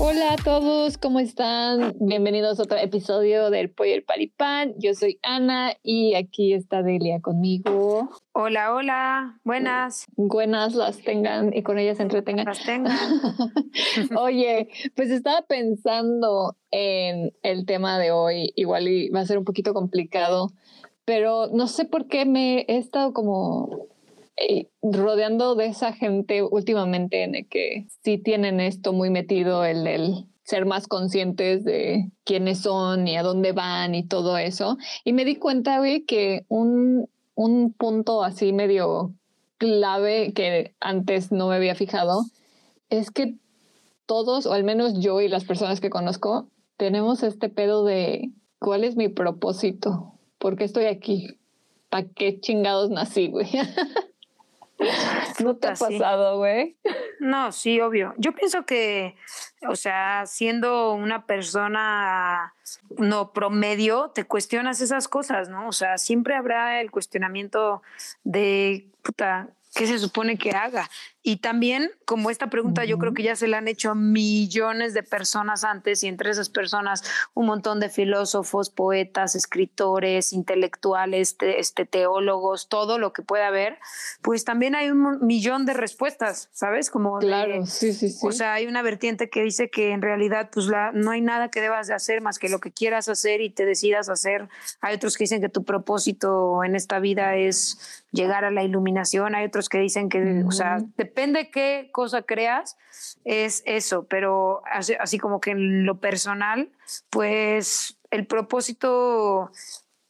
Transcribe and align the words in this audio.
Hola 0.00 0.34
a 0.34 0.36
todos, 0.36 0.96
¿cómo 0.96 1.18
están? 1.18 1.96
Bienvenidos 1.98 2.60
a 2.60 2.62
otro 2.62 2.78
episodio 2.78 3.50
del 3.50 3.68
Pollo 3.68 3.94
el 3.94 4.04
Palipán. 4.04 4.74
Yo 4.78 4.94
soy 4.94 5.18
Ana 5.24 5.72
y 5.82 6.14
aquí 6.14 6.52
está 6.54 6.84
Delia 6.84 7.20
conmigo. 7.20 8.08
Hola, 8.30 8.72
hola, 8.74 9.40
buenas. 9.42 10.06
Buenas 10.14 10.76
las 10.76 10.98
tengan 10.98 11.52
y 11.52 11.64
con 11.64 11.80
ellas 11.80 11.96
se 11.96 12.04
entretengan. 12.04 12.46
Las 12.46 12.64
tengan. 12.64 12.96
Oye, 14.16 14.68
pues 14.94 15.10
estaba 15.10 15.42
pensando 15.42 16.56
en 16.70 17.32
el 17.42 17.66
tema 17.66 17.98
de 17.98 18.12
hoy, 18.12 18.52
igual 18.54 18.86
y 18.86 19.08
va 19.08 19.18
a 19.18 19.26
ser 19.26 19.36
un 19.36 19.44
poquito 19.44 19.74
complicado, 19.74 20.52
pero 21.04 21.48
no 21.48 21.66
sé 21.66 21.86
por 21.86 22.06
qué 22.06 22.24
me 22.24 22.60
he 22.68 22.76
estado 22.76 23.12
como 23.12 23.88
rodeando 24.82 25.54
de 25.54 25.66
esa 25.66 25.92
gente 25.92 26.42
últimamente 26.42 27.24
en 27.24 27.34
el 27.34 27.48
que 27.48 27.86
sí 28.02 28.18
tienen 28.18 28.60
esto 28.60 28.92
muy 28.92 29.10
metido, 29.10 29.64
el, 29.64 29.86
el 29.86 30.26
ser 30.42 30.64
más 30.64 30.86
conscientes 30.88 31.64
de 31.64 32.10
quiénes 32.24 32.60
son 32.60 33.06
y 33.06 33.16
a 33.16 33.22
dónde 33.22 33.52
van 33.52 33.94
y 33.94 34.06
todo 34.06 34.38
eso. 34.38 34.78
Y 35.04 35.12
me 35.12 35.24
di 35.24 35.36
cuenta, 35.36 35.78
güey, 35.78 36.04
que 36.04 36.44
un, 36.48 37.08
un 37.34 37.72
punto 37.72 38.24
así 38.24 38.52
medio 38.52 39.12
clave 39.58 40.32
que 40.32 40.74
antes 40.80 41.32
no 41.32 41.48
me 41.48 41.56
había 41.56 41.74
fijado 41.74 42.24
es 42.88 43.10
que 43.10 43.34
todos, 44.06 44.46
o 44.46 44.54
al 44.54 44.64
menos 44.64 44.98
yo 44.98 45.20
y 45.20 45.28
las 45.28 45.44
personas 45.44 45.80
que 45.80 45.90
conozco, 45.90 46.48
tenemos 46.78 47.22
este 47.22 47.50
pedo 47.50 47.84
de 47.84 48.30
cuál 48.58 48.84
es 48.84 48.96
mi 48.96 49.08
propósito, 49.08 50.14
por 50.38 50.56
qué 50.56 50.64
estoy 50.64 50.86
aquí, 50.86 51.36
para 51.90 52.08
qué 52.08 52.40
chingados 52.40 52.88
nací, 52.88 53.28
güey. 53.28 53.48
¿No 55.42 55.56
te 55.56 55.68
ha 55.68 55.74
pasado, 55.74 56.38
güey? 56.38 56.76
No, 57.20 57.52
sí, 57.52 57.80
obvio. 57.80 58.14
Yo 58.16 58.32
pienso 58.32 58.64
que, 58.64 59.16
o 59.68 59.76
sea, 59.76 60.24
siendo 60.26 60.92
una 60.92 61.26
persona 61.26 62.54
no 62.96 63.32
promedio, 63.32 64.10
te 64.14 64.24
cuestionas 64.24 64.80
esas 64.80 65.08
cosas, 65.08 65.48
¿no? 65.48 65.68
O 65.68 65.72
sea, 65.72 65.98
siempre 65.98 66.34
habrá 66.34 66.80
el 66.80 66.90
cuestionamiento 66.90 67.82
de, 68.24 68.88
puta, 69.02 69.48
¿qué 69.78 69.86
se 69.86 70.00
supone 70.00 70.36
que 70.36 70.50
haga? 70.50 70.90
Y 71.22 71.36
también, 71.36 71.90
como 72.04 72.30
esta 72.30 72.48
pregunta 72.48 72.84
yo 72.84 72.98
creo 72.98 73.12
que 73.12 73.22
ya 73.22 73.36
se 73.36 73.48
la 73.48 73.58
han 73.58 73.68
hecho 73.68 73.94
millones 73.94 74.94
de 74.94 75.02
personas 75.02 75.62
antes 75.62 76.02
y 76.02 76.08
entre 76.08 76.30
esas 76.30 76.48
personas 76.48 77.04
un 77.34 77.46
montón 77.46 77.80
de 77.80 77.88
filósofos, 77.88 78.70
poetas, 78.70 79.36
escritores, 79.36 80.32
intelectuales, 80.32 81.36
este, 81.40 81.84
teólogos, 81.86 82.68
todo 82.68 82.98
lo 82.98 83.12
que 83.12 83.22
pueda 83.22 83.48
haber, 83.48 83.78
pues 84.22 84.44
también 84.44 84.74
hay 84.74 84.90
un 84.90 85.24
millón 85.24 85.66
de 85.66 85.74
respuestas, 85.74 86.48
¿sabes? 86.52 86.90
Como 86.90 87.18
claro, 87.18 87.66
sí, 87.66 87.92
sí, 87.92 88.08
sí. 88.10 88.26
O 88.26 88.32
sea, 88.32 88.54
hay 88.54 88.66
una 88.66 88.82
vertiente 88.82 89.28
que 89.28 89.42
dice 89.42 89.70
que 89.70 89.92
en 89.92 90.02
realidad 90.02 90.50
pues 90.52 90.66
la, 90.66 90.92
no 90.92 91.12
hay 91.12 91.20
nada 91.20 91.50
que 91.50 91.60
debas 91.60 91.86
de 91.86 91.94
hacer 91.94 92.20
más 92.20 92.38
que 92.38 92.48
lo 92.48 92.58
que 92.58 92.72
quieras 92.72 93.08
hacer 93.08 93.42
y 93.42 93.50
te 93.50 93.64
decidas 93.64 94.08
hacer. 94.08 94.48
Hay 94.80 94.96
otros 94.96 95.16
que 95.16 95.24
dicen 95.24 95.40
que 95.40 95.48
tu 95.48 95.64
propósito 95.64 96.64
en 96.64 96.74
esta 96.74 96.98
vida 97.00 97.36
es 97.36 98.04
llegar 98.12 98.44
a 98.44 98.50
la 98.50 98.62
iluminación, 98.62 99.34
hay 99.34 99.44
otros 99.44 99.67
que 99.68 99.78
dicen 99.78 100.08
que, 100.08 100.44
o 100.46 100.50
sea, 100.50 100.78
depende 100.96 101.50
qué 101.50 101.90
cosa 101.92 102.22
creas, 102.22 102.76
es 103.24 103.62
eso, 103.66 104.04
pero 104.04 104.62
así, 104.70 105.18
como 105.18 105.40
que 105.40 105.50
en 105.50 105.84
lo 105.84 105.98
personal, 105.98 106.70
pues 107.10 107.98
el 108.10 108.26
propósito 108.26 109.50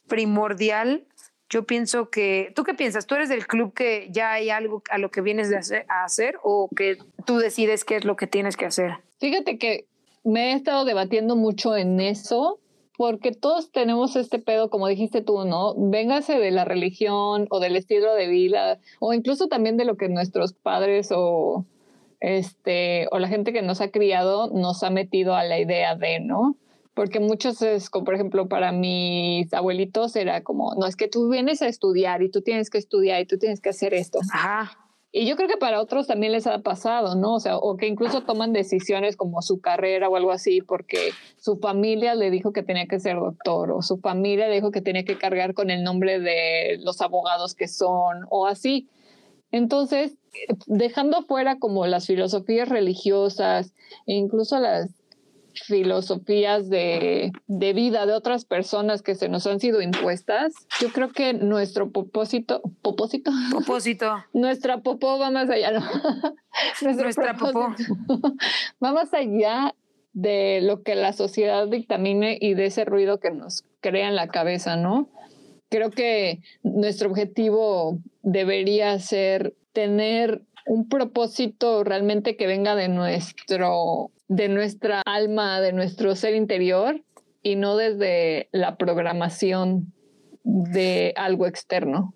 primordial 0.07 1.05
yo 1.49 1.63
pienso 1.65 2.09
que, 2.09 2.51
¿tú 2.55 2.63
qué 2.63 2.75
piensas? 2.75 3.07
¿Tú 3.07 3.15
eres 3.15 3.29
del 3.29 3.47
club 3.47 3.73
que 3.73 4.07
ya 4.11 4.33
hay 4.33 4.51
algo 4.51 4.83
a 4.91 4.99
lo 4.99 5.09
que 5.09 5.21
vienes 5.21 5.49
de 5.49 5.57
hacer, 5.57 5.85
a 5.89 6.03
hacer 6.03 6.37
o 6.43 6.69
que 6.75 6.99
tú 7.25 7.37
decides 7.37 7.83
qué 7.83 7.95
es 7.95 8.05
lo 8.05 8.15
que 8.15 8.27
tienes 8.27 8.55
que 8.55 8.65
hacer? 8.65 8.97
Fíjate 9.19 9.57
que 9.57 9.87
me 10.23 10.51
he 10.51 10.55
estado 10.55 10.85
debatiendo 10.85 11.35
mucho 11.35 11.75
en 11.75 11.99
eso 11.99 12.59
porque 12.99 13.31
todos 13.31 13.71
tenemos 13.71 14.17
este 14.17 14.39
pedo, 14.39 14.69
como 14.69 14.85
dijiste 14.89 15.21
tú, 15.21 15.45
¿no? 15.45 15.73
Véngase 15.77 16.37
de 16.37 16.51
la 16.51 16.65
religión 16.65 17.47
o 17.49 17.61
del 17.61 17.77
estilo 17.77 18.13
de 18.13 18.27
vida, 18.27 18.77
o 18.99 19.13
incluso 19.13 19.47
también 19.47 19.77
de 19.77 19.85
lo 19.85 19.95
que 19.95 20.09
nuestros 20.09 20.51
padres 20.51 21.13
o 21.15 21.63
este 22.19 23.07
o 23.13 23.19
la 23.19 23.29
gente 23.29 23.53
que 23.53 23.61
nos 23.61 23.79
ha 23.79 23.89
criado 23.89 24.49
nos 24.49 24.83
ha 24.83 24.89
metido 24.89 25.33
a 25.35 25.45
la 25.45 25.61
idea 25.61 25.95
de, 25.95 26.19
¿no? 26.19 26.57
Porque 26.93 27.21
muchos 27.21 27.61
es 27.61 27.89
como 27.89 28.03
por 28.03 28.15
ejemplo 28.15 28.49
para 28.49 28.73
mis 28.73 29.53
abuelitos 29.53 30.17
era 30.17 30.43
como, 30.43 30.75
no 30.75 30.85
es 30.85 30.97
que 30.97 31.07
tú 31.07 31.29
vienes 31.29 31.61
a 31.61 31.67
estudiar 31.69 32.21
y 32.21 32.29
tú 32.29 32.41
tienes 32.41 32.69
que 32.69 32.79
estudiar 32.79 33.21
y 33.21 33.25
tú 33.25 33.37
tienes 33.37 33.61
que 33.61 33.69
hacer 33.69 33.93
esto. 33.93 34.19
Ajá. 34.33 34.88
Y 35.11 35.25
yo 35.25 35.35
creo 35.35 35.47
que 35.47 35.57
para 35.57 35.81
otros 35.81 36.05
también 36.05 36.33
les 36.33 36.45
ha 36.45 36.59
pasado, 36.59 37.15
¿no? 37.15 37.35
O 37.35 37.39
sea, 37.39 37.57
o 37.57 37.77
que 37.77 37.87
incluso 37.87 38.21
toman 38.21 38.53
decisiones 38.53 39.17
como 39.17 39.41
su 39.41 39.59
carrera 39.59 40.07
o 40.07 40.15
algo 40.15 40.31
así 40.31 40.61
porque 40.61 41.11
su 41.37 41.57
familia 41.57 42.13
le 42.13 42.29
dijo 42.29 42.53
que 42.53 42.61
tenía 42.61 42.85
que 42.85 42.99
ser 42.99 43.15
doctor 43.15 43.71
o 43.71 43.81
su 43.81 43.97
familia 43.97 44.47
le 44.47 44.55
dijo 44.55 44.71
que 44.71 44.81
tenía 44.81 45.05
que 45.05 45.17
cargar 45.17 45.55
con 45.55 45.71
el 45.71 45.83
nombre 45.83 46.19
de 46.19 46.77
los 46.81 47.01
abogados 47.01 47.55
que 47.55 47.67
son 47.67 48.27
o 48.29 48.45
así. 48.45 48.87
Entonces, 49.51 50.15
dejando 50.67 51.23
fuera 51.23 51.57
como 51.57 51.87
las 51.87 52.05
filosofías 52.05 52.69
religiosas 52.69 53.73
e 54.05 54.13
incluso 54.13 54.59
las 54.59 54.91
filosofías 55.65 56.69
de, 56.69 57.31
de, 57.47 57.73
vida 57.73 58.05
de 58.05 58.13
otras 58.13 58.45
personas 58.45 59.01
que 59.01 59.15
se 59.15 59.29
nos 59.29 59.45
han 59.47 59.59
sido 59.59 59.81
impuestas, 59.81 60.53
yo 60.81 60.89
creo 60.89 61.11
que 61.11 61.33
nuestro 61.33 61.91
propósito, 61.91 62.61
propósito, 62.81 63.31
propósito, 63.49 64.15
nuestra 64.33 64.81
popó 64.81 65.19
va 65.19 65.31
más 65.31 65.49
allá, 65.49 65.71
¿no? 65.71 65.81
nuestra 66.81 67.35
popó 67.35 67.75
va 68.83 68.91
más 68.91 69.13
allá 69.13 69.73
de 70.13 70.59
lo 70.61 70.83
que 70.83 70.95
la 70.95 71.13
sociedad 71.13 71.67
dictamine 71.67 72.37
y 72.39 72.53
de 72.53 72.65
ese 72.65 72.85
ruido 72.85 73.19
que 73.19 73.31
nos 73.31 73.63
crea 73.79 74.07
en 74.07 74.15
la 74.15 74.27
cabeza, 74.27 74.75
¿no? 74.75 75.09
Creo 75.69 75.91
que 75.91 76.41
nuestro 76.63 77.09
objetivo 77.09 77.99
debería 78.23 78.97
ser 78.99 79.53
tener 79.71 80.41
un 80.69 80.87
propósito 80.87 81.83
realmente 81.83 82.37
que 82.37 82.45
venga 82.45 82.75
de 82.75 82.89
nuestro 82.89 84.11
de 84.27 84.49
nuestra 84.49 85.01
alma, 85.03 85.59
de 85.59 85.73
nuestro 85.73 86.15
ser 86.15 86.35
interior 86.35 87.01
y 87.41 87.55
no 87.55 87.75
desde 87.75 88.49
la 88.51 88.75
programación 88.75 89.91
de 90.43 91.13
algo 91.17 91.47
externo, 91.47 92.13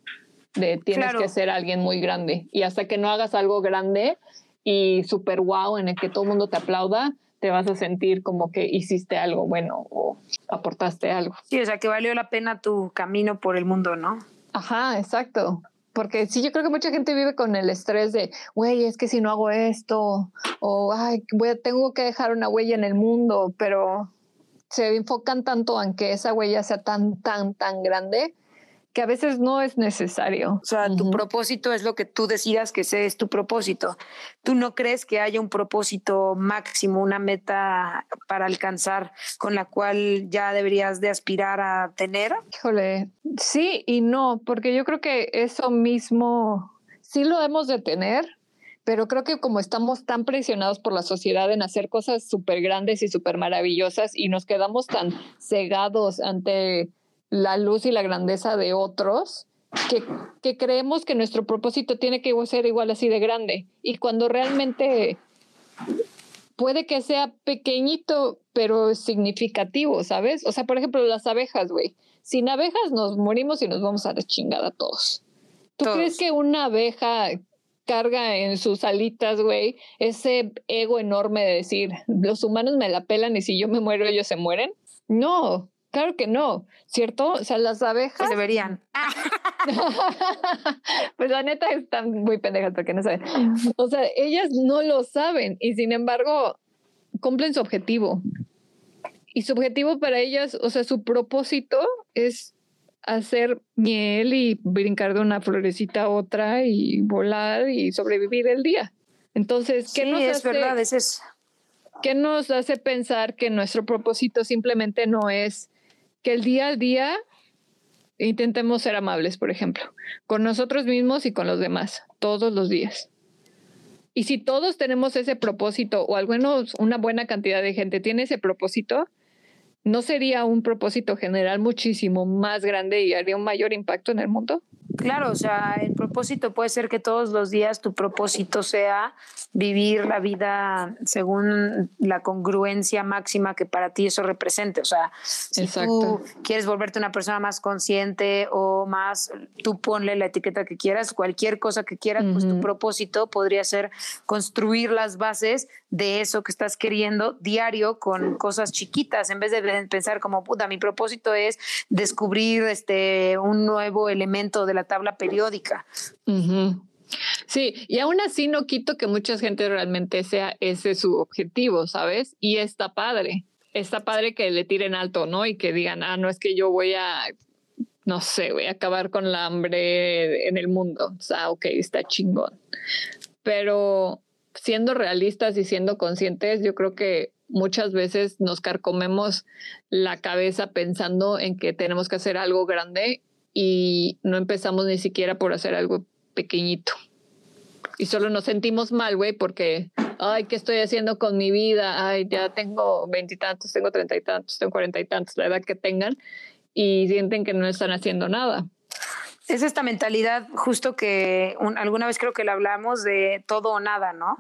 de 0.54 0.78
tienes 0.78 1.16
que 1.16 1.28
ser 1.30 1.50
alguien 1.50 1.80
muy 1.80 2.00
grande. 2.00 2.48
Y 2.52 2.62
hasta 2.62 2.88
que 2.88 3.00
no 3.00 3.10
hagas 3.10 3.34
algo 3.34 3.62
grande 3.62 4.20
y 4.64 5.04
súper 5.06 5.42
guau 5.42 5.80
en 5.80 5.88
el 5.88 5.96
que 5.96 6.10
todo 6.10 6.24
el 6.24 6.30
mundo 6.30 6.48
te 6.48 6.58
aplauda, 6.58 7.14
te 7.40 7.50
vas 7.50 7.68
a 7.68 7.76
sentir 7.76 8.22
como 8.22 8.52
que 8.52 8.68
hiciste 8.68 9.18
algo 9.18 9.48
bueno 9.48 9.88
o 9.90 10.20
aportaste 10.48 11.10
algo. 11.10 11.36
Sí, 11.46 11.60
o 11.60 11.66
sea, 11.66 11.80
que 11.80 11.88
valió 11.88 12.14
la 12.14 12.30
pena 12.30 12.62
tu 12.62 12.92
camino 12.94 13.40
por 13.40 13.58
el 13.58 13.66
mundo, 13.66 13.96
¿no? 13.96 14.20
Ajá, 14.54 15.00
exacto 15.00 15.64
porque 15.94 16.28
sí, 16.28 16.42
yo 16.42 16.52
creo 16.52 16.64
que 16.64 16.70
mucha 16.70 16.92
gente 16.92 17.14
vive 17.14 17.36
con 17.36 17.56
el 17.56 17.70
estrés 17.70 18.12
de, 18.12 18.32
güey, 18.56 18.86
es 18.86 18.98
que 18.98 19.08
si 19.08 19.22
no 19.22 19.30
hago 19.30 19.50
esto, 19.52 20.32
o, 20.60 20.94
ay, 20.94 21.24
voy, 21.32 21.60
tengo 21.62 21.94
que 21.94 22.04
dejar 22.04 22.32
una 22.32 22.50
huella 22.50 22.76
en 22.76 22.84
el 22.84 22.96
mundo, 22.96 23.54
pero 23.58 24.12
se 24.70 24.96
enfocan 24.96 25.44
tanto 25.44 25.82
en 25.82 25.94
que 25.94 26.12
esa 26.12 26.34
huella 26.34 26.64
sea 26.64 26.82
tan, 26.82 27.22
tan, 27.22 27.54
tan 27.54 27.84
grande 27.84 28.36
que 28.94 29.02
a 29.02 29.08
veces 29.08 29.40
no 29.40 29.62
es 29.62 29.78
necesario. 29.78 30.60
O 30.62 30.66
sea, 30.66 30.88
tu 30.96 31.10
propósito 31.10 31.74
es 31.74 31.84
lo 31.84 31.96
que 31.96 32.06
tú 32.06 32.28
decidas 32.28 32.72
que 32.72 32.82
ese 32.82 33.06
es 33.06 33.18
tu 33.18 33.28
propósito. 33.28 33.98
¿Tú 34.44 34.54
no 34.54 34.76
crees 34.76 35.06
que 35.06 35.20
haya 35.20 35.42
un 35.42 35.50
propósito 35.50 36.36
máximo, 36.36 37.02
una 37.02 37.18
meta 37.18 38.06
para 38.28 38.46
alcanzar 38.46 39.12
con 39.40 39.56
la 39.56 39.66
cual 39.66 40.30
ya 40.30 40.54
deberías 40.54 41.02
de 41.02 41.10
aspirar 41.10 41.60
a 41.60 41.94
tener? 41.96 42.34
Híjole, 42.54 43.10
sí 43.38 43.84
y 43.88 44.02
no, 44.02 44.42
porque 44.46 44.76
yo 44.76 44.86
creo 44.86 45.02
que 45.02 45.30
eso 45.34 45.72
mismo 45.72 46.72
sí 47.02 47.24
lo 47.24 47.42
hemos 47.42 47.66
de 47.66 47.82
tener, 47.82 48.28
pero 48.84 49.08
creo 49.08 49.24
que 49.24 49.40
como 49.40 49.60
estamos 49.60 50.06
tan 50.06 50.24
presionados 50.24 50.78
por 50.78 50.94
la 50.94 51.02
sociedad 51.02 51.52
en 51.52 51.64
hacer 51.64 51.90
cosas 51.90 52.30
súper 52.30 52.62
grandes 52.62 53.02
y 53.02 53.08
súper 53.08 53.38
maravillosas 53.38 54.12
y 54.14 54.30
nos 54.30 54.46
quedamos 54.46 54.86
tan 54.86 55.10
cegados 55.40 56.20
ante 56.20 56.90
la 57.34 57.58
luz 57.58 57.88
y 57.88 57.92
la 57.92 58.04
grandeza 58.04 58.58
de 58.58 58.74
otros, 58.76 59.48
que, 59.90 60.04
que, 60.44 60.56
creemos 60.56 61.04
que 61.04 61.16
nuestro 61.16 61.48
propósito 61.48 61.98
tiene 61.98 62.22
que 62.22 62.32
ser 62.46 62.68
igual 62.68 62.92
así 62.92 63.10
de 63.10 63.20
grande. 63.20 63.66
Y 63.82 63.98
cuando 63.98 64.30
realmente 64.30 65.18
puede 66.56 66.86
que 66.86 67.02
sea 67.02 67.34
pequeñito, 67.44 68.38
pero 68.54 68.94
significativo, 68.94 70.04
¿sabes? 70.04 70.46
O 70.46 70.52
sea, 70.52 70.66
por 70.66 70.78
ejemplo, 70.78 71.02
las 71.08 71.26
abejas, 71.26 71.72
güey. 71.72 71.96
Sin 72.22 72.50
abejas 72.50 72.92
nos 72.92 73.18
morimos 73.18 73.64
y 73.64 73.68
nos 73.68 73.82
vamos 73.82 74.06
a 74.06 74.14
la 74.14 74.22
chingada 74.22 74.70
todos. 74.70 75.24
¿Tú 75.76 75.86
crees 75.86 76.20
que 76.20 76.30
una 76.30 76.66
abeja 76.66 77.30
carga 77.86 78.38
en 78.38 78.60
sus 78.60 78.84
alitas, 78.84 79.42
güey, 79.42 79.78
ese 79.98 80.52
ego 80.68 81.00
enorme 81.00 81.44
de 81.44 81.56
decir, 81.56 81.90
los 82.06 82.44
humanos 82.44 82.78
me 82.78 82.90
la 82.90 83.06
pelan 83.06 83.36
y 83.36 83.42
si 83.42 83.60
yo 83.60 83.68
me 83.68 83.80
muero, 83.80 84.06
ellos 84.06 84.28
se 84.28 84.36
mueren? 84.36 84.72
No, 85.08 85.73
Claro 85.94 86.16
que 86.16 86.26
no, 86.26 86.66
¿cierto? 86.88 87.34
O 87.34 87.44
sea, 87.44 87.60
las 87.60 87.84
abejas. 87.84 88.18
Pues 88.18 88.30
deberían. 88.32 88.82
pues 91.18 91.30
la 91.30 91.44
neta 91.44 91.70
están 91.70 92.10
muy 92.10 92.40
pendejas 92.40 92.74
porque 92.74 92.96
no 92.96 93.04
saben. 93.04 93.22
O 93.76 93.88
sea, 93.88 94.02
ellas 94.16 94.50
no 94.52 94.82
lo 94.82 95.04
saben 95.04 95.56
y 95.60 95.76
sin 95.76 95.92
embargo, 95.92 96.58
cumplen 97.20 97.54
su 97.54 97.60
objetivo. 97.60 98.24
Y 99.36 99.44
su 99.44 99.54
objetivo 99.54 100.00
para 100.00 100.18
ellas, 100.18 100.56
o 100.56 100.72
sea, 100.72 100.84
su 100.84 101.04
propósito 101.04 101.78
es 102.16 102.56
hacer 103.04 103.62
miel 103.76 104.34
y 104.34 104.60
brincar 104.64 105.14
de 105.14 105.20
una 105.20 105.42
florecita 105.42 106.04
a 106.04 106.10
otra 106.10 106.66
y 106.66 107.02
volar 107.02 107.70
y 107.70 107.92
sobrevivir 107.92 108.48
el 108.48 108.64
día. 108.64 108.94
Entonces, 109.36 109.94
¿qué 109.94 110.08
nos 110.08 110.22
es 110.22 110.38
hace, 110.38 110.48
verdad, 110.48 110.80
es 110.80 111.22
¿Qué 112.02 112.16
nos 112.16 112.50
hace 112.50 112.78
pensar 112.78 113.36
que 113.36 113.52
nuestro 113.52 113.86
propósito 113.86 114.44
simplemente 114.44 115.06
no 115.06 115.30
es 115.30 115.70
que 116.24 116.34
el 116.34 116.42
día 116.42 116.70
al 116.70 116.80
día 116.80 117.16
intentemos 118.18 118.82
ser 118.82 118.96
amables, 118.96 119.38
por 119.38 119.52
ejemplo, 119.52 119.84
con 120.26 120.44
nosotros 120.44 120.86
mismos 120.86 121.26
y 121.26 121.34
con 121.34 121.48
los 121.48 121.60
demás, 121.60 122.04
todos 122.20 122.54
los 122.54 122.70
días? 122.70 123.10
Y 124.14 124.24
si 124.24 124.38
todos 124.38 124.78
tenemos 124.78 125.16
ese 125.16 125.36
propósito, 125.36 126.06
o 126.06 126.16
al 126.16 126.28
menos 126.28 126.76
una 126.78 126.98
buena 126.98 127.26
cantidad 127.26 127.62
de 127.62 127.74
gente 127.74 128.00
tiene 128.00 128.24
ese 128.24 128.38
propósito, 128.38 129.08
¿no 129.84 130.02
sería 130.02 130.46
un 130.46 130.62
propósito 130.62 131.18
general 131.18 131.60
muchísimo 131.60 132.26
más 132.26 132.64
grande 132.64 133.04
y 133.04 133.14
haría 133.14 133.36
un 133.36 133.44
mayor 133.44 133.74
impacto 133.74 134.12
en 134.12 134.20
el 134.20 134.28
mundo? 134.28 134.62
Claro, 134.98 135.32
o 135.32 135.36
sea, 135.36 135.76
el 135.82 135.94
propósito 135.94 136.54
puede 136.54 136.70
ser 136.70 136.88
que 136.88 137.00
todos 137.00 137.30
los 137.30 137.50
días 137.50 137.82
tu 137.82 137.94
propósito 137.94 138.62
sea 138.62 139.14
vivir 139.54 140.06
la 140.06 140.20
vida 140.20 140.96
según 141.06 141.92
la 142.00 142.22
congruencia 142.22 143.04
máxima 143.04 143.56
que 143.56 143.66
para 143.66 143.92
ti 143.92 144.08
eso 144.08 144.24
represente. 144.24 144.82
O 144.82 144.86
sea, 144.86 145.12
si 145.24 145.68
tú 145.68 146.22
quieres 146.44 146.66
volverte 146.66 147.00
una 147.00 147.12
persona 147.12 147.40
más 147.40 147.60
consciente 147.60 148.48
o 148.52 148.86
más, 148.86 149.32
tú 149.64 149.80
ponle 149.80 150.16
la 150.16 150.26
etiqueta 150.26 150.66
que 150.66 150.78
quieras, 150.78 151.14
cualquier 151.14 151.60
cosa 151.60 151.84
que 151.84 151.98
quieras, 151.98 152.26
pues 152.32 152.48
tu 152.48 152.60
propósito 152.60 153.28
podría 153.28 153.64
ser 153.64 153.92
construir 154.26 154.92
las 154.92 155.18
bases 155.18 155.68
de 155.90 156.22
eso 156.22 156.44
que 156.44 156.52
estás 156.52 156.76
queriendo 156.76 157.34
diario 157.34 158.00
con 158.00 158.36
cosas 158.36 158.72
chiquitas, 158.72 159.30
en 159.30 159.40
vez 159.40 159.52
de 159.52 159.88
pensar 159.88 160.20
como, 160.20 160.44
puta, 160.44 160.68
mi 160.68 160.80
propósito 160.80 161.36
es 161.36 161.60
descubrir 161.90 162.64
este, 162.64 163.38
un 163.38 163.66
nuevo 163.68 164.10
elemento 164.10 164.66
de 164.66 164.74
la 164.74 164.83
tabla 164.86 165.18
periódica. 165.18 165.86
Sí, 167.46 167.86
y 167.88 168.00
aún 168.00 168.20
así 168.22 168.48
no 168.48 168.66
quito 168.66 168.98
que 168.98 169.08
mucha 169.08 169.38
gente 169.38 169.70
realmente 169.70 170.24
sea 170.24 170.56
ese 170.60 170.96
su 170.96 171.18
objetivo, 171.18 171.88
¿sabes? 171.88 172.36
Y 172.40 172.58
está 172.58 172.94
padre. 172.94 173.46
Está 173.74 174.04
padre 174.04 174.36
que 174.36 174.52
le 174.52 174.66
tiren 174.66 174.96
alto, 174.96 175.26
¿no? 175.26 175.46
Y 175.46 175.58
que 175.58 175.74
digan, 175.74 176.04
ah, 176.04 176.18
no 176.18 176.30
es 176.30 176.40
que 176.40 176.56
yo 176.56 176.70
voy 176.70 176.94
a, 176.94 177.26
no 178.06 178.22
sé, 178.22 178.52
voy 178.52 178.66
a 178.66 178.72
acabar 178.72 179.10
con 179.10 179.32
la 179.32 179.46
hambre 179.46 180.48
en 180.48 180.58
el 180.58 180.68
mundo. 180.68 181.14
O 181.18 181.22
sea, 181.22 181.50
ok, 181.50 181.66
está 181.66 182.04
chingón. 182.04 182.60
Pero 183.42 184.22
siendo 184.54 184.94
realistas 184.94 185.58
y 185.58 185.64
siendo 185.64 185.98
conscientes, 185.98 186.64
yo 186.64 186.76
creo 186.76 186.94
que 186.94 187.32
muchas 187.48 187.94
veces 187.94 188.40
nos 188.40 188.62
carcomemos 188.62 189.46
la 189.90 190.18
cabeza 190.18 190.72
pensando 190.72 191.40
en 191.40 191.58
que 191.58 191.74
tenemos 191.74 192.10
que 192.10 192.16
hacer 192.16 192.38
algo 192.38 192.66
grande 192.66 193.22
y 193.54 194.18
no 194.24 194.38
empezamos 194.38 194.86
ni 194.86 194.98
siquiera 194.98 195.36
por 195.38 195.54
hacer 195.54 195.76
algo 195.76 196.06
pequeñito. 196.34 196.94
Y 197.98 198.08
solo 198.08 198.30
nos 198.30 198.46
sentimos 198.46 198.92
mal, 198.92 199.16
güey, 199.16 199.34
porque, 199.34 199.92
ay, 200.20 200.46
¿qué 200.46 200.56
estoy 200.56 200.80
haciendo 200.80 201.20
con 201.20 201.38
mi 201.38 201.52
vida? 201.52 202.08
Ay, 202.08 202.28
ya 202.28 202.54
tengo 202.54 203.08
veintitantos, 203.08 203.72
tengo 203.72 203.92
treinta 203.92 204.16
y 204.16 204.22
tantos, 204.22 204.58
tengo 204.58 204.72
cuarenta 204.72 205.00
y 205.00 205.06
tantos, 205.06 205.38
la 205.38 205.46
edad 205.46 205.62
que 205.62 205.76
tengan, 205.76 206.18
y 206.74 207.08
sienten 207.08 207.44
que 207.44 207.54
no 207.54 207.68
están 207.68 207.92
haciendo 207.92 208.30
nada. 208.30 208.66
Es 209.48 209.62
esta 209.62 209.84
mentalidad 209.84 210.48
justo 210.56 210.96
que 210.96 211.56
alguna 211.76 212.08
vez 212.08 212.18
creo 212.18 212.34
que 212.34 212.44
le 212.44 212.52
hablamos 212.52 213.04
de 213.04 213.44
todo 213.46 213.74
o 213.74 213.80
nada, 213.80 214.14
¿no? 214.14 214.38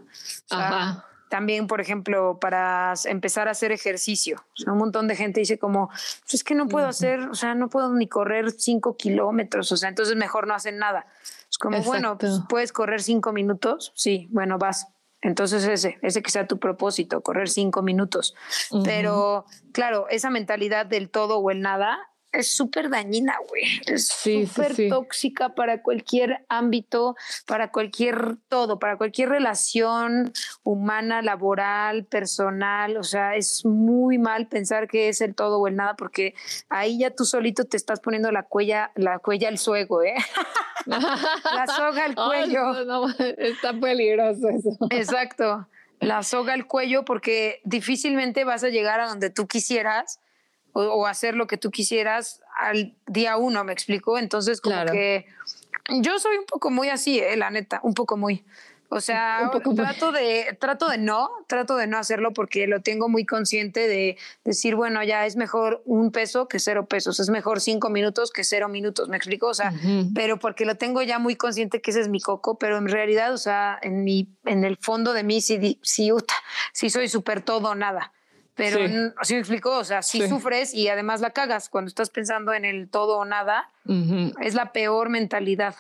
Ajá 0.50 1.06
también, 1.34 1.66
por 1.66 1.82
ejemplo, 1.82 2.38
para 2.40 2.94
empezar 3.06 3.48
a 3.48 3.52
hacer 3.54 3.72
ejercicio. 3.72 4.46
un 4.68 4.78
montón 4.78 5.08
de 5.08 5.16
gente 5.16 5.40
dice 5.40 5.58
como, 5.58 5.88
pues 5.88 6.36
es 6.36 6.44
que 6.44 6.54
no 6.54 6.68
puedo 6.68 6.86
hacer, 6.86 7.22
o 7.22 7.34
sea, 7.34 7.56
no 7.56 7.70
puedo 7.70 7.92
ni 7.96 8.08
correr 8.08 8.52
cinco 8.52 8.98
kilómetros, 8.98 9.72
o 9.72 9.78
sea, 9.78 9.90
entonces 9.90 10.16
mejor 10.16 10.46
no 10.46 10.54
hacen 10.54 10.78
nada. 10.78 11.08
Es 11.50 11.58
como, 11.58 11.82
bueno, 11.82 12.20
pues 12.20 12.42
puedes 12.48 12.72
correr 12.72 13.02
cinco 13.02 13.34
minutos, 13.34 13.94
sí, 13.96 14.28
bueno, 14.30 14.60
vas. 14.60 14.90
Entonces 15.22 15.66
ese, 15.66 15.98
ese 16.04 16.22
que 16.22 16.30
sea 16.30 16.46
tu 16.46 16.60
propósito, 16.60 17.22
correr 17.22 17.50
cinco 17.50 17.82
minutos. 17.82 18.36
Pero 18.84 19.46
claro, 19.72 20.06
esa 20.12 20.30
mentalidad 20.30 20.86
del 20.86 21.10
todo 21.10 21.40
o 21.40 21.50
el 21.50 21.62
nada 21.62 21.98
es 22.34 22.52
súper 22.52 22.90
dañina, 22.90 23.36
güey. 23.48 23.64
Es 23.86 24.08
súper 24.08 24.90
tóxica 24.90 25.50
para 25.50 25.82
cualquier 25.84 26.44
ámbito, 26.50 27.16
para 27.46 27.72
cualquier 27.72 28.38
todo, 28.50 28.80
para 28.80 28.98
cualquier 28.98 29.30
relación 29.30 30.34
humana, 30.64 31.22
laboral, 31.22 32.06
personal. 32.06 32.98
O 32.98 33.04
sea, 33.04 33.36
es 33.36 33.64
muy 33.66 34.18
mal 34.18 34.48
pensar 34.48 34.88
que 34.88 35.10
es 35.10 35.22
el 35.22 35.36
todo 35.36 35.60
o 35.60 35.68
el 35.68 35.76
nada, 35.76 35.96
porque 35.96 36.34
ahí 36.70 37.00
ya 37.00 37.12
tú 37.12 37.24
solito 37.24 37.66
te 37.66 37.78
estás 37.78 38.00
poniendo 38.00 38.32
la 38.32 38.44
cuella, 38.44 38.92
la 38.96 39.20
cuella 39.20 39.48
al 39.48 39.60
suego, 39.60 40.02
¿eh? 40.02 40.16
la 40.88 41.68
soga 41.68 42.06
al 42.06 42.16
cuello. 42.16 43.08
está 43.38 43.74
peligroso 43.80 44.50
eso. 44.50 44.76
Exacto. 44.90 45.68
La 46.00 46.24
soga 46.24 46.54
al 46.54 46.66
cuello, 46.66 47.06
porque 47.06 47.62
difícilmente 47.64 48.44
vas 48.44 48.64
a 48.64 48.70
llegar 48.70 49.00
a 49.00 49.08
donde 49.08 49.30
tú 49.30 49.48
quisieras 49.48 50.20
o, 50.74 51.08
hacer 51.08 51.36
lo 51.36 51.48
que 51.48 51.58
tú 51.58 51.72
quisieras 51.72 52.42
al 52.58 52.96
día 53.08 53.38
uno, 53.38 53.64
me 53.64 53.74
explico. 53.74 54.18
Entonces, 54.18 54.60
como 54.60 54.86
que 54.86 55.28
yo 56.02 56.20
soy 56.20 56.38
un 56.38 56.46
poco 56.46 56.72
muy 56.72 56.90
así, 56.90 57.20
eh, 57.20 57.38
la 57.38 57.50
neta, 57.50 57.80
un 57.84 57.94
poco 57.94 58.18
muy. 58.18 58.44
O 58.96 59.02
sea, 59.02 59.50
trato 59.76 60.12
de, 60.12 60.56
trato 60.60 60.88
de 60.88 61.00
no, 61.00 61.32
trato 61.48 61.78
de 61.78 61.88
no 61.88 61.98
hacerlo 61.98 62.32
porque 62.32 62.68
lo 62.68 62.82
tengo 62.82 63.10
muy 63.10 63.26
consciente 63.26 63.88
de 63.88 64.18
decir, 64.44 64.76
bueno, 64.76 65.04
ya 65.04 65.26
es 65.26 65.36
mejor 65.36 65.82
un 65.86 66.12
peso 66.12 66.48
que 66.48 66.60
cero 66.60 66.86
pesos, 66.86 67.20
es 67.20 67.30
mejor 67.30 67.60
cinco 67.60 67.90
minutos 67.90 68.30
que 68.30 68.44
cero 68.44 68.70
minutos, 68.70 69.10
¿me 69.10 69.18
explico? 69.18 69.48
O 69.48 69.54
sea, 69.56 69.74
pero 70.14 70.38
porque 70.38 70.66
lo 70.66 70.76
tengo 70.76 71.02
ya 71.02 71.18
muy 71.18 71.36
consciente 71.36 71.82
que 71.82 71.90
ese 71.90 72.02
es 72.02 72.08
mi 72.08 72.20
coco, 72.20 72.60
pero 72.60 72.78
en 72.78 72.88
realidad, 72.88 73.34
o 73.34 73.38
sea, 73.38 73.80
en 73.82 74.04
mi, 74.04 74.30
en 74.46 74.64
el 74.64 74.78
fondo 74.78 75.14
de 75.14 75.24
mí 75.24 75.42
sí, 75.42 75.80
sí, 75.82 76.12
sí 76.72 76.90
soy 76.92 77.08
súper 77.08 77.42
todo 77.42 77.70
o 77.70 77.76
nada. 77.76 78.14
Pero 78.56 79.14
así 79.18 79.34
me 79.34 79.40
explico, 79.40 79.76
o 79.78 79.84
sea, 79.84 80.04
si 80.04 80.28
sufres 80.28 80.74
y 80.74 80.88
además 80.88 81.22
la 81.22 81.32
cagas 81.32 81.70
cuando 81.70 81.90
estás 81.90 82.10
pensando 82.10 82.54
en 82.54 82.66
el 82.66 82.88
todo 82.90 83.18
o 83.18 83.26
nada, 83.26 83.72
es 84.42 84.54
la 84.54 84.72
peor 84.72 85.10
mentalidad. 85.10 85.76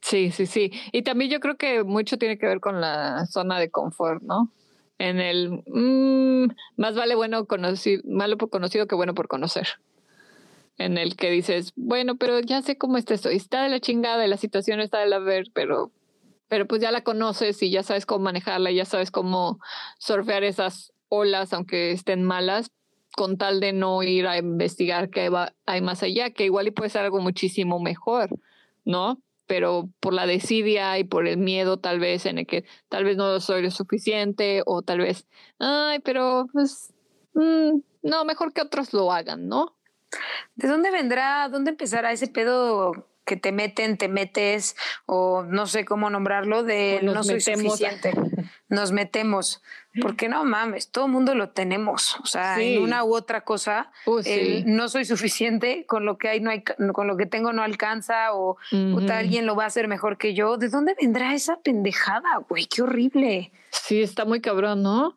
Sí, 0.00 0.30
sí, 0.30 0.46
sí. 0.46 0.70
Y 0.92 1.02
también 1.02 1.32
yo 1.32 1.40
creo 1.40 1.56
que 1.56 1.82
mucho 1.82 2.16
tiene 2.16 2.38
que 2.38 2.46
ver 2.46 2.60
con 2.60 2.80
la 2.80 3.26
zona 3.26 3.58
de 3.58 3.70
confort, 3.70 4.22
¿no? 4.22 4.52
En 4.98 5.18
el 5.18 5.64
mm, 5.66 6.54
más 6.76 6.94
vale 6.94 7.16
bueno 7.16 7.44
conocido, 7.46 8.02
malo 8.06 8.38
por 8.38 8.48
conocido 8.48 8.86
que 8.86 8.94
bueno 8.94 9.14
por 9.14 9.26
conocer. 9.26 9.66
En 10.78 10.96
el 10.98 11.16
que 11.16 11.30
dices, 11.30 11.72
bueno, 11.74 12.16
pero 12.16 12.38
ya 12.38 12.62
sé 12.62 12.78
cómo 12.78 12.98
está 12.98 13.14
esto, 13.14 13.30
está 13.30 13.64
de 13.64 13.70
la 13.70 13.80
chingada 13.80 14.24
y 14.24 14.28
la 14.28 14.36
situación 14.36 14.80
está 14.80 15.00
de 15.00 15.06
la 15.06 15.18
ver, 15.18 15.46
pero, 15.52 15.90
pero 16.48 16.66
pues 16.66 16.80
ya 16.80 16.92
la 16.92 17.02
conoces 17.02 17.60
y 17.62 17.70
ya 17.70 17.82
sabes 17.82 18.06
cómo 18.06 18.24
manejarla 18.24 18.70
y 18.70 18.76
ya 18.76 18.84
sabes 18.84 19.10
cómo 19.10 19.58
surfear 19.98 20.44
esas 20.44 20.92
olas, 21.08 21.52
aunque 21.52 21.92
estén 21.92 22.22
malas, 22.22 22.70
con 23.16 23.38
tal 23.38 23.60
de 23.60 23.72
no 23.72 24.02
ir 24.02 24.26
a 24.26 24.36
investigar 24.36 25.10
qué 25.10 25.30
hay 25.64 25.80
más 25.80 26.02
allá, 26.02 26.30
que 26.30 26.44
igual 26.44 26.68
y 26.68 26.70
puede 26.70 26.90
ser 26.90 27.02
algo 27.02 27.20
muchísimo 27.20 27.80
mejor, 27.80 28.28
¿no? 28.84 29.20
Pero 29.46 29.88
por 30.00 30.12
la 30.12 30.26
desidia 30.26 30.98
y 30.98 31.04
por 31.04 31.26
el 31.26 31.38
miedo 31.38 31.78
tal 31.78 31.98
vez 31.98 32.26
en 32.26 32.38
el 32.38 32.46
que 32.46 32.64
tal 32.88 33.04
vez 33.04 33.16
no 33.16 33.40
soy 33.40 33.62
lo 33.62 33.70
suficiente 33.70 34.62
o 34.66 34.82
tal 34.82 34.98
vez, 34.98 35.26
ay, 35.58 36.00
pero 36.00 36.46
pues, 36.52 36.92
mm, 37.34 37.78
no, 38.02 38.24
mejor 38.24 38.52
que 38.52 38.60
otros 38.60 38.92
lo 38.92 39.12
hagan, 39.12 39.48
¿no? 39.48 39.76
¿De 40.54 40.68
dónde 40.68 40.90
vendrá, 40.90 41.48
dónde 41.48 41.70
empezará 41.70 42.12
ese 42.12 42.28
pedo 42.28 42.92
que 43.26 43.36
te 43.36 43.52
meten, 43.52 43.98
te 43.98 44.08
metes, 44.08 44.76
o 45.04 45.42
no 45.42 45.66
sé 45.66 45.84
cómo 45.84 46.08
nombrarlo, 46.08 46.62
de 46.62 47.00
no 47.02 47.22
soy 47.22 47.40
suficiente. 47.40 48.12
Nos 48.68 48.90
metemos, 48.90 49.62
porque 50.00 50.28
no 50.28 50.44
mames, 50.44 50.90
todo 50.90 51.06
el 51.06 51.12
mundo 51.12 51.34
lo 51.36 51.50
tenemos, 51.50 52.16
o 52.16 52.26
sea, 52.26 52.60
en 52.60 52.82
una 52.82 53.04
u 53.04 53.14
otra 53.14 53.42
cosa, 53.42 53.92
uh, 54.06 54.20
no 54.64 54.88
soy 54.88 55.04
suficiente, 55.04 55.86
con 55.86 56.04
lo 56.04 56.18
que 56.18 56.28
hay 56.28 56.40
no 56.40 56.50
hay, 56.50 56.64
con 56.64 57.06
lo 57.06 57.16
que 57.16 57.26
tengo 57.26 57.52
no 57.52 57.62
alcanza, 57.62 58.34
o 58.34 58.56
alguien 59.10 59.46
lo 59.46 59.54
va 59.54 59.64
a 59.64 59.68
hacer 59.68 59.86
mejor 59.86 60.18
que 60.18 60.34
yo. 60.34 60.56
¿De 60.56 60.68
dónde 60.68 60.96
vendrá 61.00 61.34
esa 61.34 61.60
pendejada, 61.60 62.38
güey? 62.48 62.66
Qué 62.66 62.82
horrible. 62.82 63.52
Sí, 63.70 64.02
está 64.02 64.24
muy 64.24 64.40
cabrón, 64.40 64.82
¿no? 64.82 65.16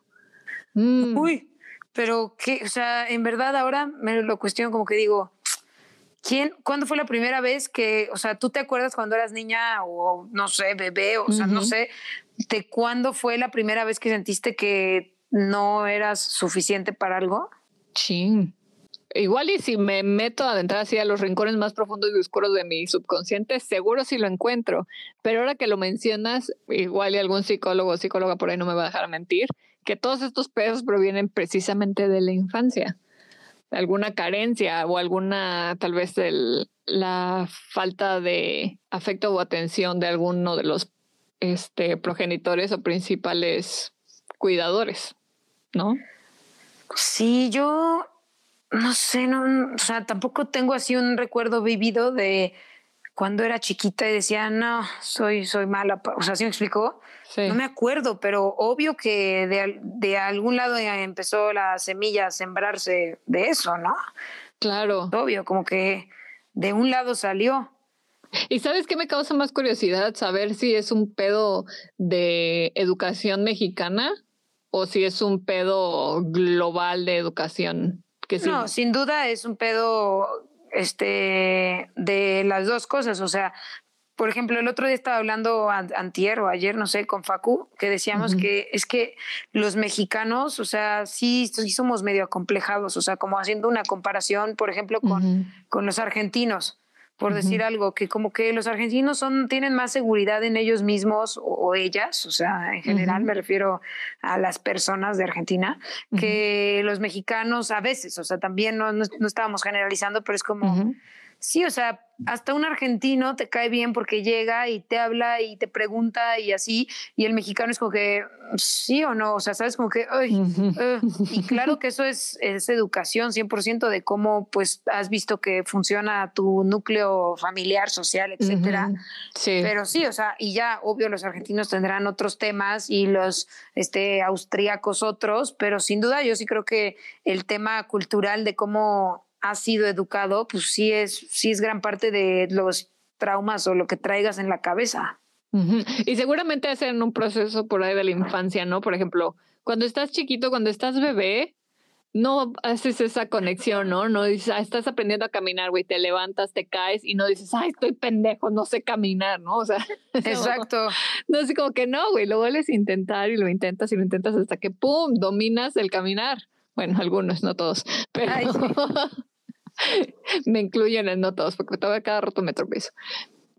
Mm. 0.74 1.16
Uy, 1.16 1.48
pero 1.92 2.36
que, 2.38 2.60
o 2.64 2.68
sea, 2.68 3.08
en 3.08 3.22
verdad 3.22 3.56
ahora 3.56 3.86
me 3.86 4.22
lo 4.22 4.38
cuestiono 4.38 4.70
como 4.70 4.84
que 4.84 4.94
digo, 4.94 5.32
¿Quién, 6.22 6.54
cuándo 6.62 6.86
fue 6.86 6.96
la 6.96 7.06
primera 7.06 7.40
vez 7.40 7.68
que, 7.68 8.08
o 8.12 8.16
sea, 8.16 8.38
tú 8.38 8.50
te 8.50 8.60
acuerdas 8.60 8.94
cuando 8.94 9.16
eras 9.16 9.32
niña 9.32 9.82
o 9.84 10.28
no 10.32 10.48
sé, 10.48 10.74
bebé, 10.74 11.18
o 11.18 11.32
sea, 11.32 11.46
no 11.46 11.62
sé, 11.62 11.88
de 12.48 12.68
cuándo 12.68 13.12
fue 13.14 13.38
la 13.38 13.50
primera 13.50 13.84
vez 13.84 13.98
que 13.98 14.10
sentiste 14.10 14.54
que 14.54 15.14
no 15.30 15.86
eras 15.86 16.20
suficiente 16.20 16.92
para 16.92 17.16
algo? 17.16 17.48
Sí. 17.94 18.52
Igual 19.14 19.50
y 19.50 19.58
si 19.58 19.76
me 19.76 20.02
meto 20.02 20.44
a 20.44 20.52
adentrar 20.52 20.82
así 20.82 20.98
a 20.98 21.04
los 21.04 21.20
rincones 21.20 21.56
más 21.56 21.72
profundos 21.72 22.10
y 22.14 22.18
oscuros 22.18 22.54
de 22.54 22.64
mi 22.64 22.86
subconsciente, 22.86 23.58
seguro 23.58 24.04
sí 24.04 24.18
lo 24.18 24.26
encuentro. 24.26 24.86
Pero 25.22 25.40
ahora 25.40 25.56
que 25.56 25.66
lo 25.66 25.76
mencionas, 25.76 26.52
igual 26.68 27.14
y 27.14 27.18
algún 27.18 27.42
psicólogo 27.42 27.90
o 27.90 27.96
psicóloga 27.96 28.36
por 28.36 28.50
ahí 28.50 28.56
no 28.56 28.66
me 28.66 28.74
va 28.74 28.82
a 28.82 28.86
dejar 28.86 29.08
mentir, 29.08 29.48
que 29.84 29.96
todos 29.96 30.22
estos 30.22 30.48
pedos 30.48 30.82
provienen 30.82 31.28
precisamente 31.28 32.08
de 32.08 32.20
la 32.20 32.32
infancia 32.32 32.98
alguna 33.70 34.14
carencia 34.14 34.86
o 34.86 34.98
alguna, 34.98 35.76
tal 35.78 35.92
vez 35.92 36.18
el, 36.18 36.68
la 36.86 37.48
falta 37.48 38.20
de 38.20 38.78
afecto 38.90 39.32
o 39.32 39.40
atención 39.40 40.00
de 40.00 40.08
alguno 40.08 40.56
de 40.56 40.64
los 40.64 40.90
este, 41.40 41.96
progenitores 41.96 42.72
o 42.72 42.82
principales 42.82 43.92
cuidadores, 44.38 45.14
¿no? 45.72 45.96
Sí, 46.96 47.50
yo 47.50 48.06
no 48.70 48.92
sé, 48.92 49.26
no, 49.26 49.74
o 49.74 49.78
sea, 49.78 50.06
tampoco 50.06 50.46
tengo 50.46 50.74
así 50.74 50.96
un 50.96 51.16
recuerdo 51.16 51.62
vivido 51.62 52.12
de 52.12 52.54
cuando 53.14 53.44
era 53.44 53.58
chiquita 53.58 54.08
y 54.08 54.14
decía, 54.14 54.50
no, 54.50 54.82
soy, 55.00 55.44
soy 55.44 55.66
mala, 55.66 56.00
o 56.16 56.22
sea, 56.22 56.36
¿sí 56.36 56.44
me 56.44 56.48
explicó? 56.48 57.00
No 57.36 57.54
me 57.54 57.64
acuerdo, 57.64 58.18
pero 58.18 58.54
obvio 58.58 58.96
que 58.96 59.46
de, 59.46 59.78
de, 59.82 60.18
algún 60.18 60.56
lado 60.56 60.76
empezó 60.78 61.52
la 61.52 61.78
semilla 61.78 62.26
a 62.26 62.30
sembrarse 62.30 63.20
de 63.26 63.48
eso, 63.48 63.76
¿no? 63.78 63.94
Claro. 64.58 65.10
Obvio, 65.12 65.44
como 65.44 65.64
que 65.64 66.08
de 66.54 66.72
un 66.72 66.90
lado 66.90 67.14
salió. 67.14 67.70
¿Y 68.48 68.60
sabes 68.60 68.86
qué 68.86 68.96
me 68.96 69.06
causa 69.06 69.34
más 69.34 69.52
curiosidad? 69.52 70.14
Saber 70.14 70.54
si 70.54 70.74
es 70.74 70.92
un 70.92 71.12
pedo 71.12 71.64
de 71.98 72.72
educación 72.74 73.44
mexicana 73.44 74.12
o 74.70 74.86
si 74.86 75.04
es 75.04 75.20
un 75.20 75.44
pedo 75.44 76.22
global 76.22 77.04
de 77.04 77.16
educación. 77.16 78.04
Que 78.28 78.38
no, 78.38 78.68
sin 78.68 78.92
duda 78.92 79.28
es 79.28 79.44
un 79.44 79.56
pedo 79.56 80.48
este, 80.72 81.90
de 81.96 82.44
las 82.44 82.66
dos 82.66 82.86
cosas. 82.86 83.20
O 83.20 83.28
sea, 83.28 83.52
por 84.16 84.28
ejemplo, 84.28 84.58
el 84.60 84.68
otro 84.68 84.86
día 84.86 84.94
estaba 84.94 85.16
hablando 85.16 85.70
antier 85.70 86.40
o 86.40 86.48
ayer, 86.48 86.76
no 86.76 86.86
sé, 86.86 87.06
con 87.06 87.24
Facu, 87.24 87.70
que 87.78 87.88
decíamos 87.88 88.36
que 88.36 88.68
es 88.72 88.84
que 88.84 89.16
los 89.52 89.76
mexicanos, 89.76 90.60
o 90.60 90.66
sea, 90.66 91.06
sí, 91.06 91.50
sí, 91.52 91.70
somos 91.70 92.02
medio 92.02 92.24
acomplejados, 92.24 92.98
o 92.98 93.02
sea, 93.02 93.16
como 93.16 93.38
haciendo 93.38 93.66
una 93.66 93.82
comparación, 93.82 94.56
por 94.56 94.68
ejemplo, 94.68 95.00
con, 95.00 95.50
con 95.70 95.86
los 95.86 95.98
argentinos 95.98 96.79
por 97.20 97.34
decir 97.34 97.62
algo, 97.62 97.92
que 97.92 98.08
como 98.08 98.32
que 98.32 98.52
los 98.54 98.66
argentinos 98.66 99.18
son, 99.18 99.46
tienen 99.46 99.74
más 99.74 99.92
seguridad 99.92 100.42
en 100.42 100.56
ellos 100.56 100.82
mismos 100.82 101.38
o, 101.40 101.74
ellas, 101.74 102.24
o 102.24 102.30
sea, 102.30 102.74
en 102.74 102.82
general 102.82 103.24
me 103.24 103.34
refiero 103.34 103.82
a 104.22 104.38
las 104.38 104.58
personas 104.58 105.18
de 105.18 105.24
Argentina, 105.24 105.78
que 106.18 106.80
los 106.82 106.98
mexicanos 106.98 107.70
a 107.70 107.80
veces, 107.80 108.16
o 108.18 108.24
sea, 108.24 108.38
también 108.38 108.78
no, 108.78 108.90
no, 108.92 109.04
estábamos 109.26 109.62
generalizando, 109.62 110.24
pero 110.24 110.34
es 110.34 110.42
como, 110.42 110.94
sí, 111.40 111.64
o 111.64 111.70
sea, 111.70 112.06
hasta 112.26 112.52
un 112.52 112.64
argentino 112.64 113.34
te 113.34 113.48
cae 113.48 113.70
bien 113.70 113.92
porque 113.94 114.22
llega 114.22 114.68
y 114.68 114.80
te 114.80 114.98
habla 114.98 115.40
y 115.40 115.56
te 115.56 115.68
pregunta 115.68 116.38
y 116.38 116.52
así, 116.52 116.86
y 117.16 117.24
el 117.24 117.32
mexicano 117.32 117.70
es 117.70 117.78
como 117.78 117.90
que 117.90 118.24
sí 118.56 119.02
o 119.04 119.14
no, 119.14 119.34
o 119.34 119.40
sea, 119.40 119.54
sabes 119.54 119.76
como 119.76 119.88
que, 119.88 120.02
eh". 120.02 121.00
y 121.30 121.42
claro 121.44 121.78
que 121.78 121.88
eso 121.88 122.04
es, 122.04 122.38
es 122.42 122.68
educación 122.68 123.32
100% 123.32 123.88
de 123.88 124.04
cómo 124.04 124.48
pues 124.50 124.82
has 124.86 125.08
visto 125.08 125.40
que 125.40 125.62
funciona 125.64 126.32
tu 126.34 126.62
núcleo 126.62 127.36
familiar, 127.38 127.88
social, 127.88 128.36
etcétera. 128.38 128.90
Sí. 129.34 129.60
Pero 129.62 129.86
sí, 129.86 130.04
o 130.04 130.12
sea, 130.12 130.34
y 130.38 130.52
ya 130.52 130.80
obvio 130.82 131.08
los 131.08 131.24
argentinos 131.24 131.70
tendrán 131.70 132.06
otros 132.06 132.38
temas 132.38 132.90
y 132.90 133.06
los 133.06 133.48
este 133.74 134.22
austríacos 134.22 135.02
otros, 135.02 135.52
pero 135.52 135.80
sin 135.80 136.00
duda 136.00 136.22
yo 136.22 136.36
sí 136.36 136.44
creo 136.44 136.64
que 136.64 136.96
el 137.24 137.46
tema 137.46 137.86
cultural 137.86 138.44
de 138.44 138.54
cómo 138.54 139.29
has 139.40 139.60
sido 139.60 139.86
educado, 139.86 140.46
pues 140.46 140.72
sí 140.72 140.92
es, 140.92 141.16
sí 141.30 141.50
es 141.50 141.60
gran 141.60 141.80
parte 141.80 142.10
de 142.10 142.48
los 142.50 142.90
traumas 143.18 143.66
o 143.66 143.74
lo 143.74 143.86
que 143.86 143.96
traigas 143.96 144.38
en 144.38 144.48
la 144.48 144.60
cabeza. 144.60 145.20
Y 146.06 146.14
seguramente 146.14 146.68
hacen 146.68 147.02
un 147.02 147.12
proceso 147.12 147.66
por 147.66 147.82
ahí 147.82 147.94
de 147.94 148.04
la 148.04 148.12
infancia, 148.12 148.64
¿no? 148.66 148.80
Por 148.80 148.94
ejemplo, 148.94 149.34
cuando 149.64 149.84
estás 149.84 150.12
chiquito, 150.12 150.48
cuando 150.48 150.70
estás 150.70 151.00
bebé, 151.00 151.56
no 152.12 152.52
haces 152.62 153.00
esa 153.00 153.26
conexión, 153.26 153.88
¿no? 153.88 154.08
No 154.08 154.24
dices, 154.24 154.52
ah, 154.54 154.60
estás 154.60 154.86
aprendiendo 154.86 155.24
a 155.24 155.28
caminar, 155.28 155.70
güey, 155.70 155.84
te 155.84 155.98
levantas, 155.98 156.52
te 156.52 156.66
caes 156.66 157.04
y 157.04 157.14
no 157.14 157.26
dices, 157.26 157.52
ay, 157.54 157.70
estoy 157.70 157.92
pendejo, 157.92 158.50
no 158.50 158.64
sé 158.64 158.82
caminar, 158.82 159.40
¿no? 159.40 159.56
O 159.56 159.64
sea, 159.64 159.84
exacto. 160.14 160.88
No, 161.28 161.38
es 161.38 161.52
como 161.54 161.72
que 161.72 161.86
no, 161.86 162.10
güey, 162.10 162.26
lo 162.26 162.38
vuelves 162.38 162.68
a 162.68 162.74
intentar 162.74 163.30
y 163.30 163.36
lo 163.36 163.48
intentas 163.48 163.92
y 163.92 163.96
lo 163.96 164.02
intentas 164.02 164.34
hasta 164.34 164.56
que, 164.56 164.70
¡pum!, 164.70 165.14
dominas 165.14 165.76
el 165.76 165.90
caminar. 165.90 166.38
Bueno, 166.74 166.98
algunos, 167.00 167.42
no 167.42 167.54
todos, 167.54 167.84
pero 168.12 168.32
me 170.46 170.60
incluyen 170.60 171.08
en 171.08 171.20
no 171.20 171.34
todos, 171.34 171.56
porque 171.56 171.76
todavía 171.76 172.02
cada 172.02 172.20
rato 172.20 172.42
me 172.42 172.52
tropiezo. 172.52 172.90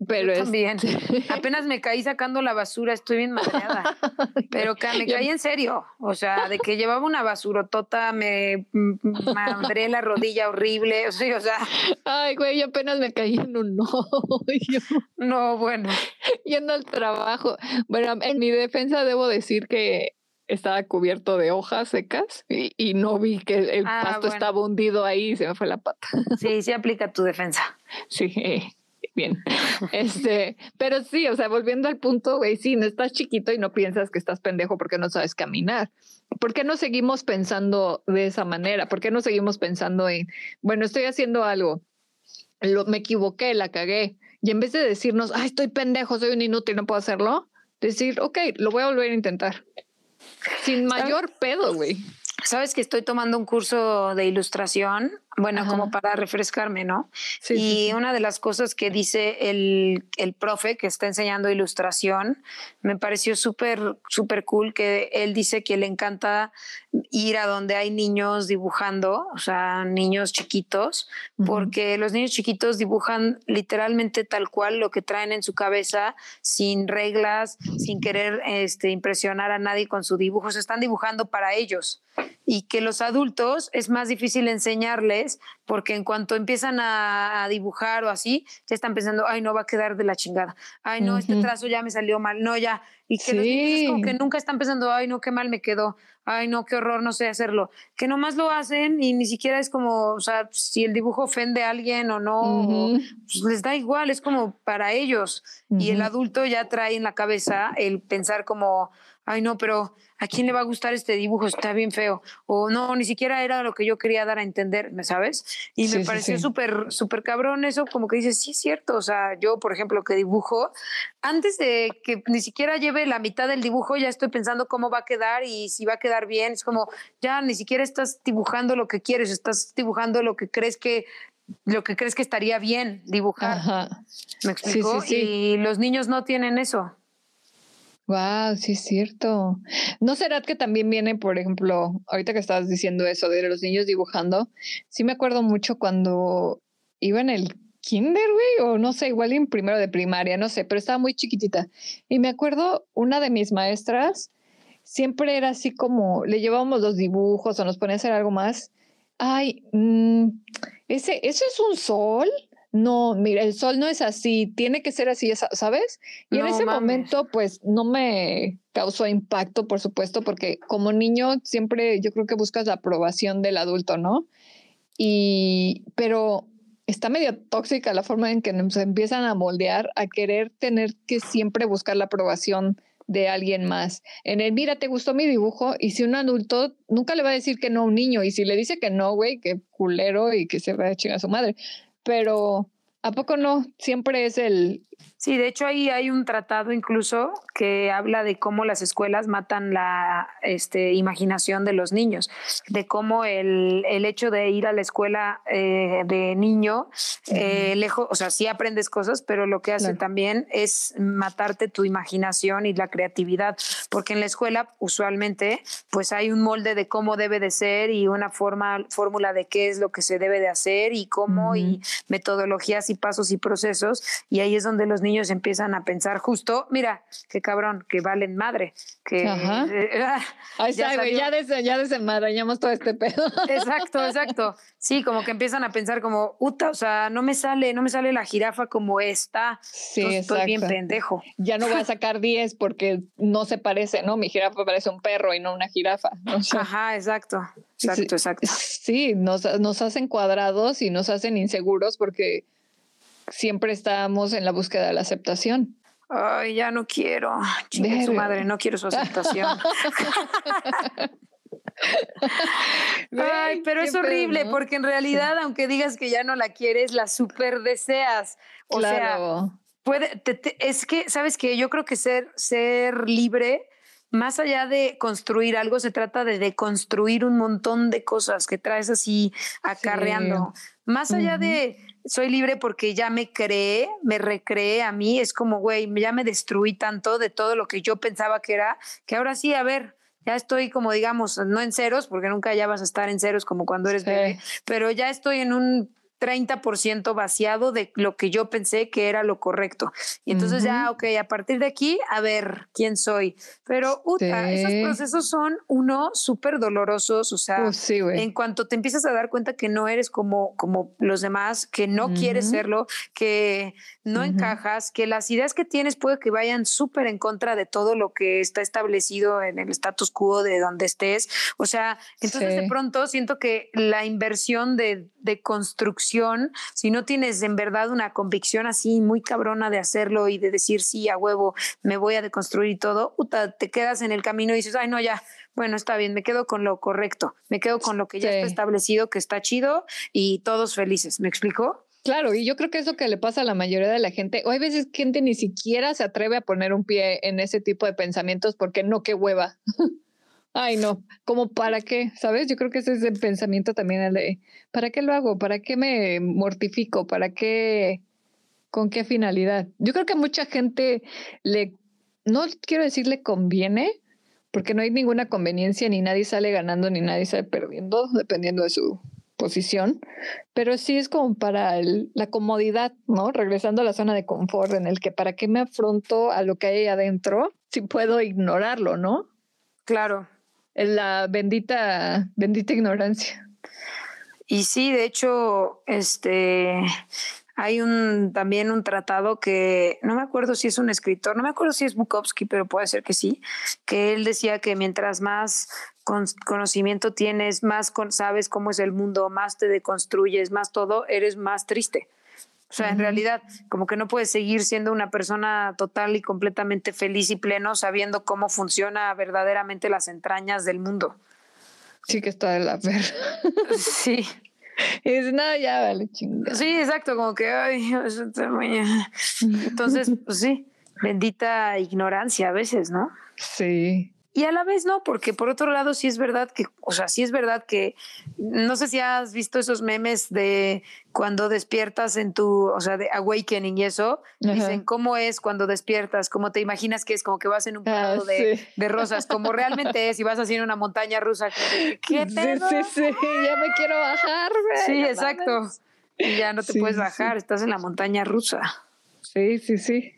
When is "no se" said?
243.16-243.58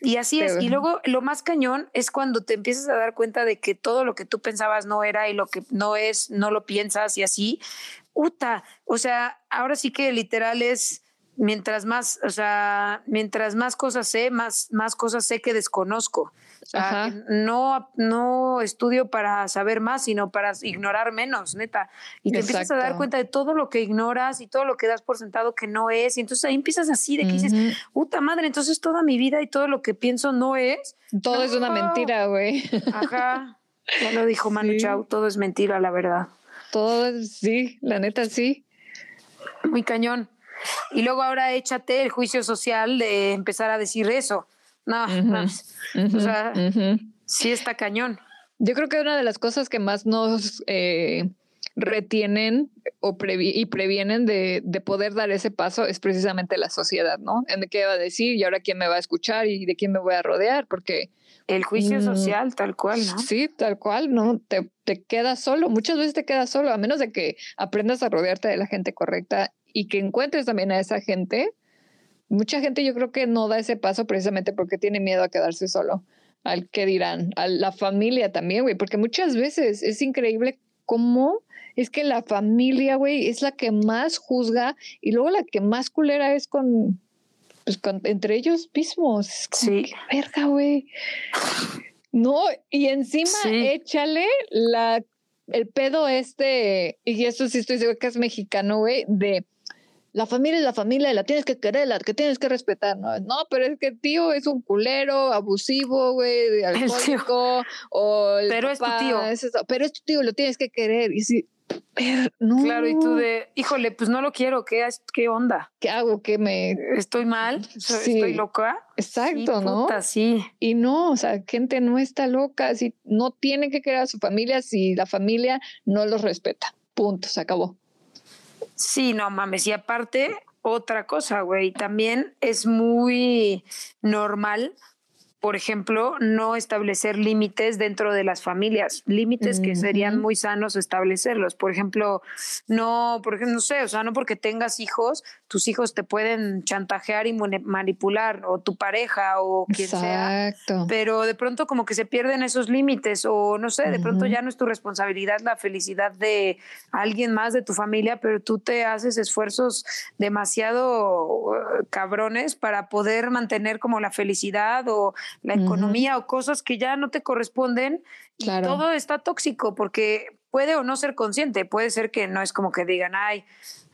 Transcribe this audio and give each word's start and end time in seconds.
Y 0.00 0.16
así 0.16 0.40
es. 0.40 0.60
Y 0.60 0.68
luego 0.68 1.00
lo 1.04 1.20
más 1.20 1.42
cañón 1.42 1.88
es 1.92 2.10
cuando 2.10 2.42
te 2.42 2.54
empiezas 2.54 2.88
a 2.88 2.96
dar 2.96 3.14
cuenta 3.14 3.44
de 3.44 3.60
que 3.60 3.74
todo 3.74 4.04
lo 4.04 4.14
que 4.14 4.24
tú 4.24 4.40
pensabas 4.40 4.86
no 4.86 5.04
era 5.04 5.28
y 5.28 5.34
lo 5.34 5.46
que 5.46 5.62
no 5.70 5.96
es, 5.96 6.30
no 6.30 6.50
lo 6.50 6.66
piensas 6.66 7.18
y 7.18 7.22
así. 7.22 7.60
Uta, 8.14 8.64
o 8.84 8.98
sea, 8.98 9.40
ahora 9.50 9.76
sí 9.76 9.92
que 9.92 10.12
literal 10.12 10.62
es 10.62 11.02
mientras 11.36 11.84
más, 11.84 12.18
o 12.24 12.30
sea, 12.30 13.02
mientras 13.06 13.54
más 13.54 13.76
cosas 13.76 14.08
sé, 14.08 14.30
más, 14.30 14.68
más 14.72 14.96
cosas 14.96 15.24
sé 15.24 15.40
que 15.40 15.54
desconozco. 15.54 16.32
No, 17.28 17.90
no 17.96 18.60
estudio 18.60 19.10
para 19.10 19.48
saber 19.48 19.80
más, 19.80 20.04
sino 20.04 20.30
para 20.30 20.52
ignorar 20.62 21.12
menos, 21.12 21.54
neta. 21.54 21.90
Y 22.22 22.32
te 22.32 22.40
empiezas 22.40 22.70
a 22.70 22.76
dar 22.76 22.96
cuenta 22.96 23.16
de 23.16 23.24
todo 23.24 23.54
lo 23.54 23.70
que 23.70 23.80
ignoras 23.80 24.40
y 24.40 24.46
todo 24.46 24.64
lo 24.64 24.76
que 24.76 24.86
das 24.86 25.02
por 25.02 25.16
sentado 25.16 25.54
que 25.54 25.66
no 25.66 25.90
es. 25.90 26.18
Y 26.18 26.20
entonces 26.20 26.44
ahí 26.44 26.54
empiezas 26.54 26.90
así 26.90 27.16
de 27.16 27.24
que 27.24 27.32
dices, 27.32 27.78
puta 27.92 28.20
madre, 28.20 28.46
entonces 28.46 28.80
toda 28.80 29.02
mi 29.02 29.18
vida 29.18 29.40
y 29.40 29.46
todo 29.46 29.68
lo 29.68 29.82
que 29.82 29.94
pienso 29.94 30.32
no 30.32 30.56
es. 30.56 30.96
Todo 31.22 31.42
es 31.42 31.52
una 31.52 31.70
mentira, 31.70 32.26
güey. 32.26 32.62
Ajá. 32.92 33.54
Ya 34.02 34.12
lo 34.12 34.26
dijo 34.26 34.50
Manu 34.50 34.76
Chao, 34.76 35.04
todo 35.04 35.26
es 35.26 35.38
mentira, 35.38 35.80
la 35.80 35.90
verdad. 35.90 36.28
Todo 36.72 37.06
es, 37.06 37.38
sí, 37.38 37.78
la 37.80 37.98
neta 37.98 38.26
sí. 38.26 38.66
Muy 39.64 39.82
cañón. 39.82 40.28
Y 40.90 41.02
luego 41.02 41.22
ahora 41.22 41.52
échate 41.52 42.02
el 42.02 42.10
juicio 42.10 42.42
social 42.42 42.98
de 42.98 43.32
empezar 43.32 43.70
a 43.70 43.78
decir 43.78 44.10
eso. 44.10 44.46
No, 44.88 45.06
no. 45.22 45.44
o 45.44 46.20
sea, 46.20 46.52
sí 47.26 47.52
está 47.52 47.74
cañón. 47.74 48.18
Yo 48.58 48.74
creo 48.74 48.88
que 48.88 49.00
una 49.00 49.18
de 49.18 49.22
las 49.22 49.38
cosas 49.38 49.68
que 49.68 49.78
más 49.78 50.06
nos 50.06 50.64
eh, 50.66 51.28
retienen 51.76 52.70
o 53.00 53.18
y 53.20 53.66
previenen 53.66 54.24
de, 54.24 54.62
de, 54.64 54.80
poder 54.80 55.12
dar 55.12 55.30
ese 55.30 55.50
paso 55.50 55.84
es 55.84 56.00
precisamente 56.00 56.56
la 56.56 56.70
sociedad, 56.70 57.18
¿no? 57.18 57.44
En 57.48 57.60
de 57.60 57.68
qué 57.68 57.84
va 57.84 57.92
a 57.92 57.98
decir 57.98 58.34
y 58.34 58.44
ahora 58.44 58.60
quién 58.60 58.78
me 58.78 58.88
va 58.88 58.96
a 58.96 58.98
escuchar 58.98 59.46
y 59.46 59.66
de 59.66 59.76
quién 59.76 59.92
me 59.92 60.00
voy 60.00 60.14
a 60.14 60.22
rodear, 60.22 60.66
porque... 60.66 61.10
El 61.46 61.64
juicio 61.64 61.98
mm, 61.98 62.02
social, 62.02 62.54
tal 62.54 62.74
cual, 62.74 62.98
¿no? 63.06 63.18
Sí, 63.18 63.48
tal 63.48 63.78
cual, 63.78 64.12
¿no? 64.12 64.40
Te, 64.48 64.70
te 64.84 65.02
quedas 65.02 65.40
solo, 65.40 65.68
muchas 65.68 65.98
veces 65.98 66.14
te 66.14 66.24
quedas 66.24 66.50
solo, 66.50 66.70
a 66.70 66.78
menos 66.78 66.98
de 66.98 67.12
que 67.12 67.36
aprendas 67.56 68.02
a 68.02 68.08
rodearte 68.08 68.48
de 68.48 68.56
la 68.56 68.66
gente 68.66 68.92
correcta 68.92 69.54
y 69.72 69.88
que 69.88 69.98
encuentres 69.98 70.46
también 70.46 70.72
a 70.72 70.80
esa 70.80 71.00
gente. 71.00 71.50
Mucha 72.28 72.60
gente 72.60 72.84
yo 72.84 72.94
creo 72.94 73.10
que 73.10 73.26
no 73.26 73.48
da 73.48 73.58
ese 73.58 73.76
paso 73.76 74.06
precisamente 74.06 74.52
porque 74.52 74.78
tiene 74.78 75.00
miedo 75.00 75.22
a 75.22 75.28
quedarse 75.28 75.68
solo, 75.68 76.02
al 76.44 76.68
que 76.68 76.86
dirán, 76.86 77.30
a 77.36 77.48
la 77.48 77.72
familia 77.72 78.32
también, 78.32 78.62
güey, 78.62 78.74
porque 78.74 78.96
muchas 78.96 79.36
veces 79.36 79.82
es 79.82 80.02
increíble 80.02 80.58
cómo 80.84 81.42
es 81.76 81.90
que 81.90 82.02
la 82.02 82.22
familia, 82.22 82.96
güey, 82.96 83.28
es 83.28 83.40
la 83.40 83.52
que 83.52 83.70
más 83.70 84.18
juzga 84.18 84.76
y 85.00 85.12
luego 85.12 85.30
la 85.30 85.44
que 85.44 85.60
más 85.60 85.90
culera 85.90 86.34
es 86.34 86.48
con, 86.48 87.00
pues, 87.64 87.78
con 87.78 88.00
entre 88.04 88.34
ellos 88.34 88.68
mismos. 88.74 89.48
Sí. 89.52 89.92
verga, 90.12 90.46
güey. 90.46 90.88
No, 92.10 92.42
y 92.70 92.86
encima 92.86 93.38
échale 93.44 94.26
la 94.50 95.04
el 95.52 95.66
pedo 95.66 96.08
este, 96.08 96.98
y 97.04 97.24
eso 97.24 97.48
sí 97.48 97.58
estoy 97.58 97.78
seguro 97.78 97.98
que 97.98 98.06
es 98.06 98.16
mexicano, 98.16 98.78
güey, 98.78 99.04
de 99.08 99.44
la 100.18 100.26
familia 100.26 100.58
es 100.58 100.64
la 100.64 100.72
familia, 100.72 101.14
la 101.14 101.22
tienes 101.22 101.44
que 101.44 101.60
querer, 101.60 101.86
la 101.86 102.00
que 102.00 102.12
tienes 102.12 102.40
que 102.40 102.48
respetar, 102.48 102.98
¿no? 102.98 103.20
No, 103.20 103.36
pero 103.48 103.64
es 103.64 103.78
que 103.78 103.92
tío 103.92 104.32
es 104.32 104.48
un 104.48 104.62
culero, 104.62 105.32
abusivo, 105.32 106.12
güey, 106.12 106.64
alcohólico, 106.64 107.62
o 107.90 108.36
pero 108.48 108.68
es 108.68 108.80
tu 108.80 108.84
tío. 108.98 109.20
pero 109.68 109.84
es 109.84 109.92
tu 109.92 110.00
tío, 110.04 110.24
lo 110.24 110.32
tienes 110.32 110.58
que 110.58 110.70
querer. 110.70 111.12
Y 111.12 111.20
si, 111.20 111.48
no. 112.40 112.64
Claro, 112.64 112.88
y 112.88 112.98
tú 112.98 113.14
de, 113.14 113.46
híjole, 113.54 113.92
pues 113.92 114.10
no 114.10 114.20
lo 114.20 114.32
quiero, 114.32 114.64
¿qué, 114.64 114.84
qué 115.12 115.28
onda? 115.28 115.70
¿Qué 115.78 115.88
hago? 115.88 116.20
¿Qué 116.20 116.36
me...? 116.36 116.72
¿Estoy 116.96 117.24
mal? 117.24 117.68
¿Estoy 117.76 118.34
loca? 118.34 118.76
Exacto, 118.96 119.60
¿no? 119.60 119.86
sí. 120.02 120.44
Y 120.58 120.74
no, 120.74 121.12
o 121.12 121.16
sea, 121.16 121.44
gente 121.46 121.80
no 121.80 121.96
está 121.96 122.26
loca, 122.26 122.74
si 122.74 122.92
no 123.04 123.30
tiene 123.30 123.70
que 123.70 123.82
querer 123.82 124.00
a 124.00 124.06
su 124.08 124.18
familia 124.18 124.62
si 124.62 124.96
la 124.96 125.06
familia 125.06 125.60
no 125.84 126.06
los 126.06 126.22
respeta. 126.22 126.74
Punto, 126.94 127.28
se 127.28 127.40
acabó. 127.40 127.76
Sí, 128.78 129.12
no 129.12 129.28
mames. 129.28 129.66
Y 129.66 129.72
aparte, 129.72 130.36
otra 130.62 131.06
cosa, 131.06 131.40
güey, 131.42 131.72
también 131.72 132.36
es 132.40 132.64
muy 132.64 133.64
normal 134.02 134.74
por 135.40 135.54
ejemplo, 135.54 136.16
no 136.18 136.56
establecer 136.56 137.16
límites 137.16 137.78
dentro 137.78 138.12
de 138.12 138.24
las 138.24 138.42
familias, 138.42 139.04
límites 139.06 139.60
que 139.60 139.76
serían 139.76 140.20
muy 140.20 140.34
sanos 140.34 140.74
establecerlos. 140.74 141.54
Por 141.54 141.70
ejemplo, 141.70 142.22
no, 142.66 143.20
por 143.22 143.34
ejemplo, 143.34 143.54
no 143.54 143.60
sé, 143.60 143.82
o 143.84 143.88
sea, 143.88 144.02
no 144.02 144.12
porque 144.12 144.34
tengas 144.34 144.80
hijos, 144.80 145.22
tus 145.46 145.68
hijos 145.68 145.94
te 145.94 146.02
pueden 146.02 146.64
chantajear 146.64 147.28
y 147.28 147.32
manipular, 147.32 148.44
o 148.46 148.58
tu 148.58 148.74
pareja, 148.74 149.40
o 149.40 149.66
quien 149.66 149.88
sea. 149.88 150.54
Pero 150.88 151.22
de 151.22 151.36
pronto 151.36 151.68
como 151.68 151.84
que 151.84 151.94
se 151.94 152.04
pierden 152.04 152.42
esos 152.42 152.68
límites, 152.68 153.24
o 153.24 153.58
no 153.58 153.70
sé, 153.70 153.90
de 153.90 154.00
pronto 154.00 154.26
ya 154.26 154.42
no 154.42 154.48
es 154.48 154.56
tu 154.56 154.66
responsabilidad 154.66 155.38
la 155.40 155.56
felicidad 155.56 156.10
de 156.10 156.58
alguien 156.90 157.32
más 157.32 157.52
de 157.52 157.62
tu 157.62 157.74
familia, 157.74 158.20
pero 158.20 158.40
tú 158.40 158.58
te 158.58 158.84
haces 158.84 159.18
esfuerzos 159.18 159.84
demasiado 160.18 161.24
uh, 161.26 161.54
cabrones 161.90 162.56
para 162.56 162.88
poder 162.88 163.30
mantener 163.30 163.78
como 163.78 164.00
la 164.00 164.10
felicidad 164.10 164.84
o 164.88 165.14
la 165.42 165.54
economía 165.54 166.16
o 166.16 166.26
cosas 166.26 166.62
que 166.62 166.78
ya 166.78 166.96
no 166.96 167.10
te 167.10 167.22
corresponden 167.22 168.02
y 168.36 168.46
todo 168.62 168.92
está 168.92 169.18
tóxico 169.18 169.74
porque 169.74 170.38
puede 170.50 170.76
o 170.76 170.84
no 170.84 170.96
ser 170.96 171.14
consciente, 171.14 171.64
puede 171.64 171.90
ser 171.90 172.10
que 172.10 172.26
no 172.26 172.40
es 172.42 172.52
como 172.52 172.72
que 172.72 172.84
digan, 172.84 173.14
ay, 173.14 173.44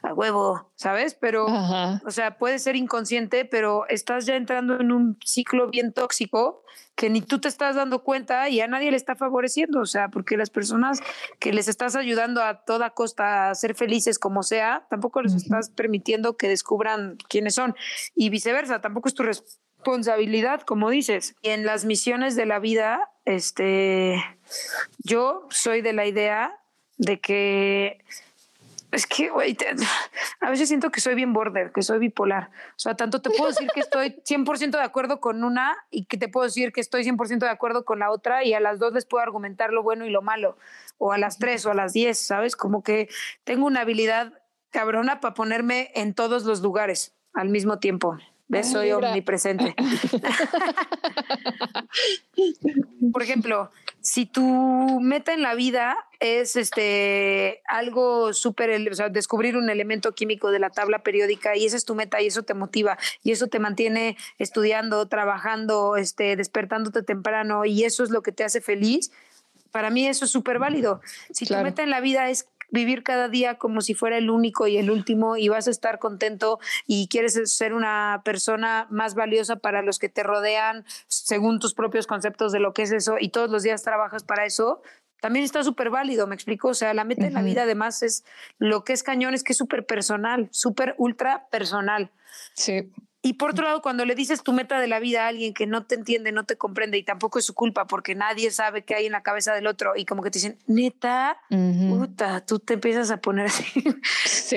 a 0.02 0.12
huevo, 0.12 0.70
¿sabes? 0.76 1.14
Pero, 1.14 1.46
o 1.46 2.10
sea, 2.10 2.36
puede 2.38 2.58
ser 2.58 2.76
inconsciente, 2.76 3.44
pero 3.44 3.86
estás 3.88 4.26
ya 4.26 4.36
entrando 4.36 4.78
en 4.78 4.92
un 4.92 5.18
ciclo 5.24 5.68
bien 5.68 5.92
tóxico 5.92 6.62
que 6.94 7.10
ni 7.10 7.22
tú 7.22 7.40
te 7.40 7.48
estás 7.48 7.74
dando 7.74 8.04
cuenta 8.04 8.48
y 8.48 8.60
a 8.60 8.68
nadie 8.68 8.90
le 8.90 8.96
está 8.96 9.16
favoreciendo, 9.16 9.80
o 9.80 9.86
sea, 9.86 10.08
porque 10.10 10.36
las 10.36 10.50
personas 10.50 11.00
que 11.40 11.52
les 11.52 11.66
estás 11.68 11.96
ayudando 11.96 12.42
a 12.42 12.64
toda 12.64 12.90
costa 12.90 13.50
a 13.50 13.54
ser 13.54 13.74
felices 13.74 14.18
como 14.18 14.42
sea, 14.42 14.86
tampoco 14.90 15.22
les 15.22 15.34
estás 15.34 15.70
permitiendo 15.70 16.36
que 16.36 16.48
descubran 16.48 17.16
quiénes 17.28 17.54
son 17.54 17.74
y 18.14 18.28
viceversa, 18.28 18.80
tampoco 18.80 19.08
es 19.08 19.14
tu 19.14 19.22
responsabilidad, 19.24 19.64
como 20.64 20.90
dices. 20.90 21.36
Y 21.42 21.50
en 21.50 21.64
las 21.64 21.84
misiones 21.84 22.36
de 22.36 22.46
la 22.46 22.58
vida, 22.58 23.10
este, 23.24 24.22
yo 24.98 25.46
soy 25.50 25.80
de 25.82 25.92
la 25.92 26.06
idea 26.06 26.58
de 26.96 27.20
que 27.20 28.04
es 28.94 29.06
que, 29.06 29.28
güey, 29.28 29.56
a 30.40 30.50
veces 30.50 30.68
siento 30.68 30.90
que 30.90 31.00
soy 31.00 31.14
bien 31.14 31.32
border, 31.32 31.72
que 31.72 31.82
soy 31.82 31.98
bipolar. 31.98 32.50
O 32.70 32.78
sea, 32.78 32.94
tanto 32.94 33.20
te 33.20 33.30
puedo 33.30 33.48
decir 33.48 33.68
que 33.74 33.80
estoy 33.80 34.20
100% 34.24 34.70
de 34.70 34.82
acuerdo 34.82 35.20
con 35.20 35.42
una 35.42 35.76
y 35.90 36.04
que 36.04 36.16
te 36.16 36.28
puedo 36.28 36.44
decir 36.44 36.72
que 36.72 36.80
estoy 36.80 37.02
100% 37.02 37.40
de 37.40 37.48
acuerdo 37.48 37.84
con 37.84 37.98
la 37.98 38.10
otra 38.10 38.44
y 38.44 38.54
a 38.54 38.60
las 38.60 38.78
dos 38.78 38.92
les 38.92 39.04
puedo 39.04 39.22
argumentar 39.22 39.72
lo 39.72 39.82
bueno 39.82 40.06
y 40.06 40.10
lo 40.10 40.22
malo. 40.22 40.56
O 40.98 41.12
a 41.12 41.18
las 41.18 41.38
tres 41.38 41.66
o 41.66 41.72
a 41.72 41.74
las 41.74 41.92
diez, 41.92 42.18
¿sabes? 42.18 42.54
Como 42.54 42.82
que 42.82 43.08
tengo 43.42 43.66
una 43.66 43.80
habilidad 43.80 44.32
cabrona 44.70 45.20
para 45.20 45.34
ponerme 45.34 45.90
en 45.94 46.14
todos 46.14 46.44
los 46.44 46.62
lugares 46.62 47.14
al 47.32 47.48
mismo 47.48 47.80
tiempo. 47.80 48.16
¿Ves? 48.54 48.70
Soy 48.70 48.92
omnipresente. 48.92 49.74
Por 53.12 53.22
ejemplo, 53.22 53.72
si 54.00 54.26
tu 54.26 55.00
meta 55.00 55.34
en 55.34 55.42
la 55.42 55.56
vida 55.56 55.96
es 56.20 56.54
este 56.54 57.62
algo 57.66 58.32
súper, 58.32 58.70
o 58.90 58.94
sea, 58.94 59.08
descubrir 59.08 59.56
un 59.56 59.70
elemento 59.70 60.14
químico 60.14 60.52
de 60.52 60.60
la 60.60 60.70
tabla 60.70 61.00
periódica 61.00 61.56
y 61.56 61.66
esa 61.66 61.76
es 61.76 61.84
tu 61.84 61.96
meta 61.96 62.22
y 62.22 62.28
eso 62.28 62.44
te 62.44 62.54
motiva 62.54 62.96
y 63.24 63.32
eso 63.32 63.48
te 63.48 63.58
mantiene 63.58 64.16
estudiando, 64.38 65.08
trabajando, 65.08 65.96
este, 65.96 66.36
despertándote 66.36 67.02
temprano 67.02 67.64
y 67.64 67.82
eso 67.82 68.04
es 68.04 68.10
lo 68.10 68.22
que 68.22 68.30
te 68.30 68.44
hace 68.44 68.60
feliz, 68.60 69.10
para 69.74 69.90
mí 69.90 70.06
eso 70.06 70.26
es 70.26 70.30
súper 70.30 70.60
válido. 70.60 71.00
Si 71.32 71.46
tu 71.46 71.56
meta 71.56 71.82
en 71.82 71.90
la 71.90 72.00
vida 72.00 72.30
es 72.30 72.46
vivir 72.70 73.03
cada 73.03 73.29
día 73.29 73.59
como 73.59 73.81
si 73.81 73.94
fuera 73.94 74.18
el 74.18 74.31
único 74.31 74.66
y 74.66 74.77
el 74.77 74.90
último 74.90 75.37
y 75.37 75.48
vas 75.48 75.68
a 75.68 75.70
estar 75.70 75.98
contento 75.98 76.59
y 76.87 77.09
quieres 77.09 77.40
ser 77.53 77.74
una 77.74 78.22
persona 78.24 78.87
más 78.90 79.14
valiosa 79.14 79.57
para 79.57 79.83
los 79.83 79.98
que 79.98 80.09
te 80.09 80.22
rodean 80.22 80.85
según 81.09 81.59
tus 81.59 81.74
propios 81.74 82.07
conceptos 82.07 82.53
de 82.53 82.61
lo 82.61 82.72
que 82.72 82.83
es 82.83 82.92
eso 82.92 83.16
y 83.18 83.31
todos 83.31 83.50
los 83.50 83.62
días 83.62 83.83
trabajas 83.83 84.24
para 84.24 84.44
eso, 84.44 84.83
también 85.24 85.46
está 85.46 85.64
súper 85.64 85.88
válido, 85.88 86.27
me 86.27 86.35
explico. 86.35 86.68
O 86.68 86.74
sea, 86.74 86.92
la 86.92 87.05
meta 87.05 87.27
en 87.27 87.33
la 87.33 87.40
vida 87.40 87.62
además 87.62 88.03
es 88.03 88.24
lo 88.59 88.85
que 88.85 88.92
es 88.92 89.03
cañón, 89.03 89.33
es 89.33 89.42
que 89.42 89.53
es 89.53 89.57
súper 89.57 89.87
personal, 89.87 90.48
súper 90.50 90.94
ultra 90.98 91.46
personal. 91.50 92.11
Sí. 92.53 92.92
Y 93.26 93.32
por 93.32 93.52
otro 93.52 93.64
lado, 93.64 93.80
cuando 93.80 94.04
le 94.04 94.14
dices 94.14 94.42
tu 94.42 94.52
meta 94.52 94.78
de 94.78 94.87
la 94.87 95.00
vida 95.00 95.24
a 95.24 95.28
alguien 95.28 95.54
que 95.54 95.66
no 95.66 95.87
te 95.87 95.94
entiende, 95.94 96.30
no 96.30 96.44
te 96.44 96.58
comprende 96.58 96.98
y 96.98 97.02
tampoco 97.02 97.38
es 97.38 97.46
su 97.46 97.54
culpa 97.54 97.87
porque 97.87 98.14
nadie 98.14 98.50
sabe 98.50 98.84
qué 98.84 98.96
hay 98.96 99.06
en 99.06 99.12
la 99.12 99.22
cabeza 99.22 99.54
del 99.54 99.66
otro 99.66 99.96
y 99.96 100.04
como 100.04 100.22
que 100.22 100.30
te 100.30 100.40
dicen, 100.40 100.58
neta, 100.66 101.38
puta, 101.48 102.44
tú 102.44 102.58
te 102.58 102.74
empiezas 102.74 103.10
a 103.10 103.22
poner 103.22 103.46
así, 103.46 103.82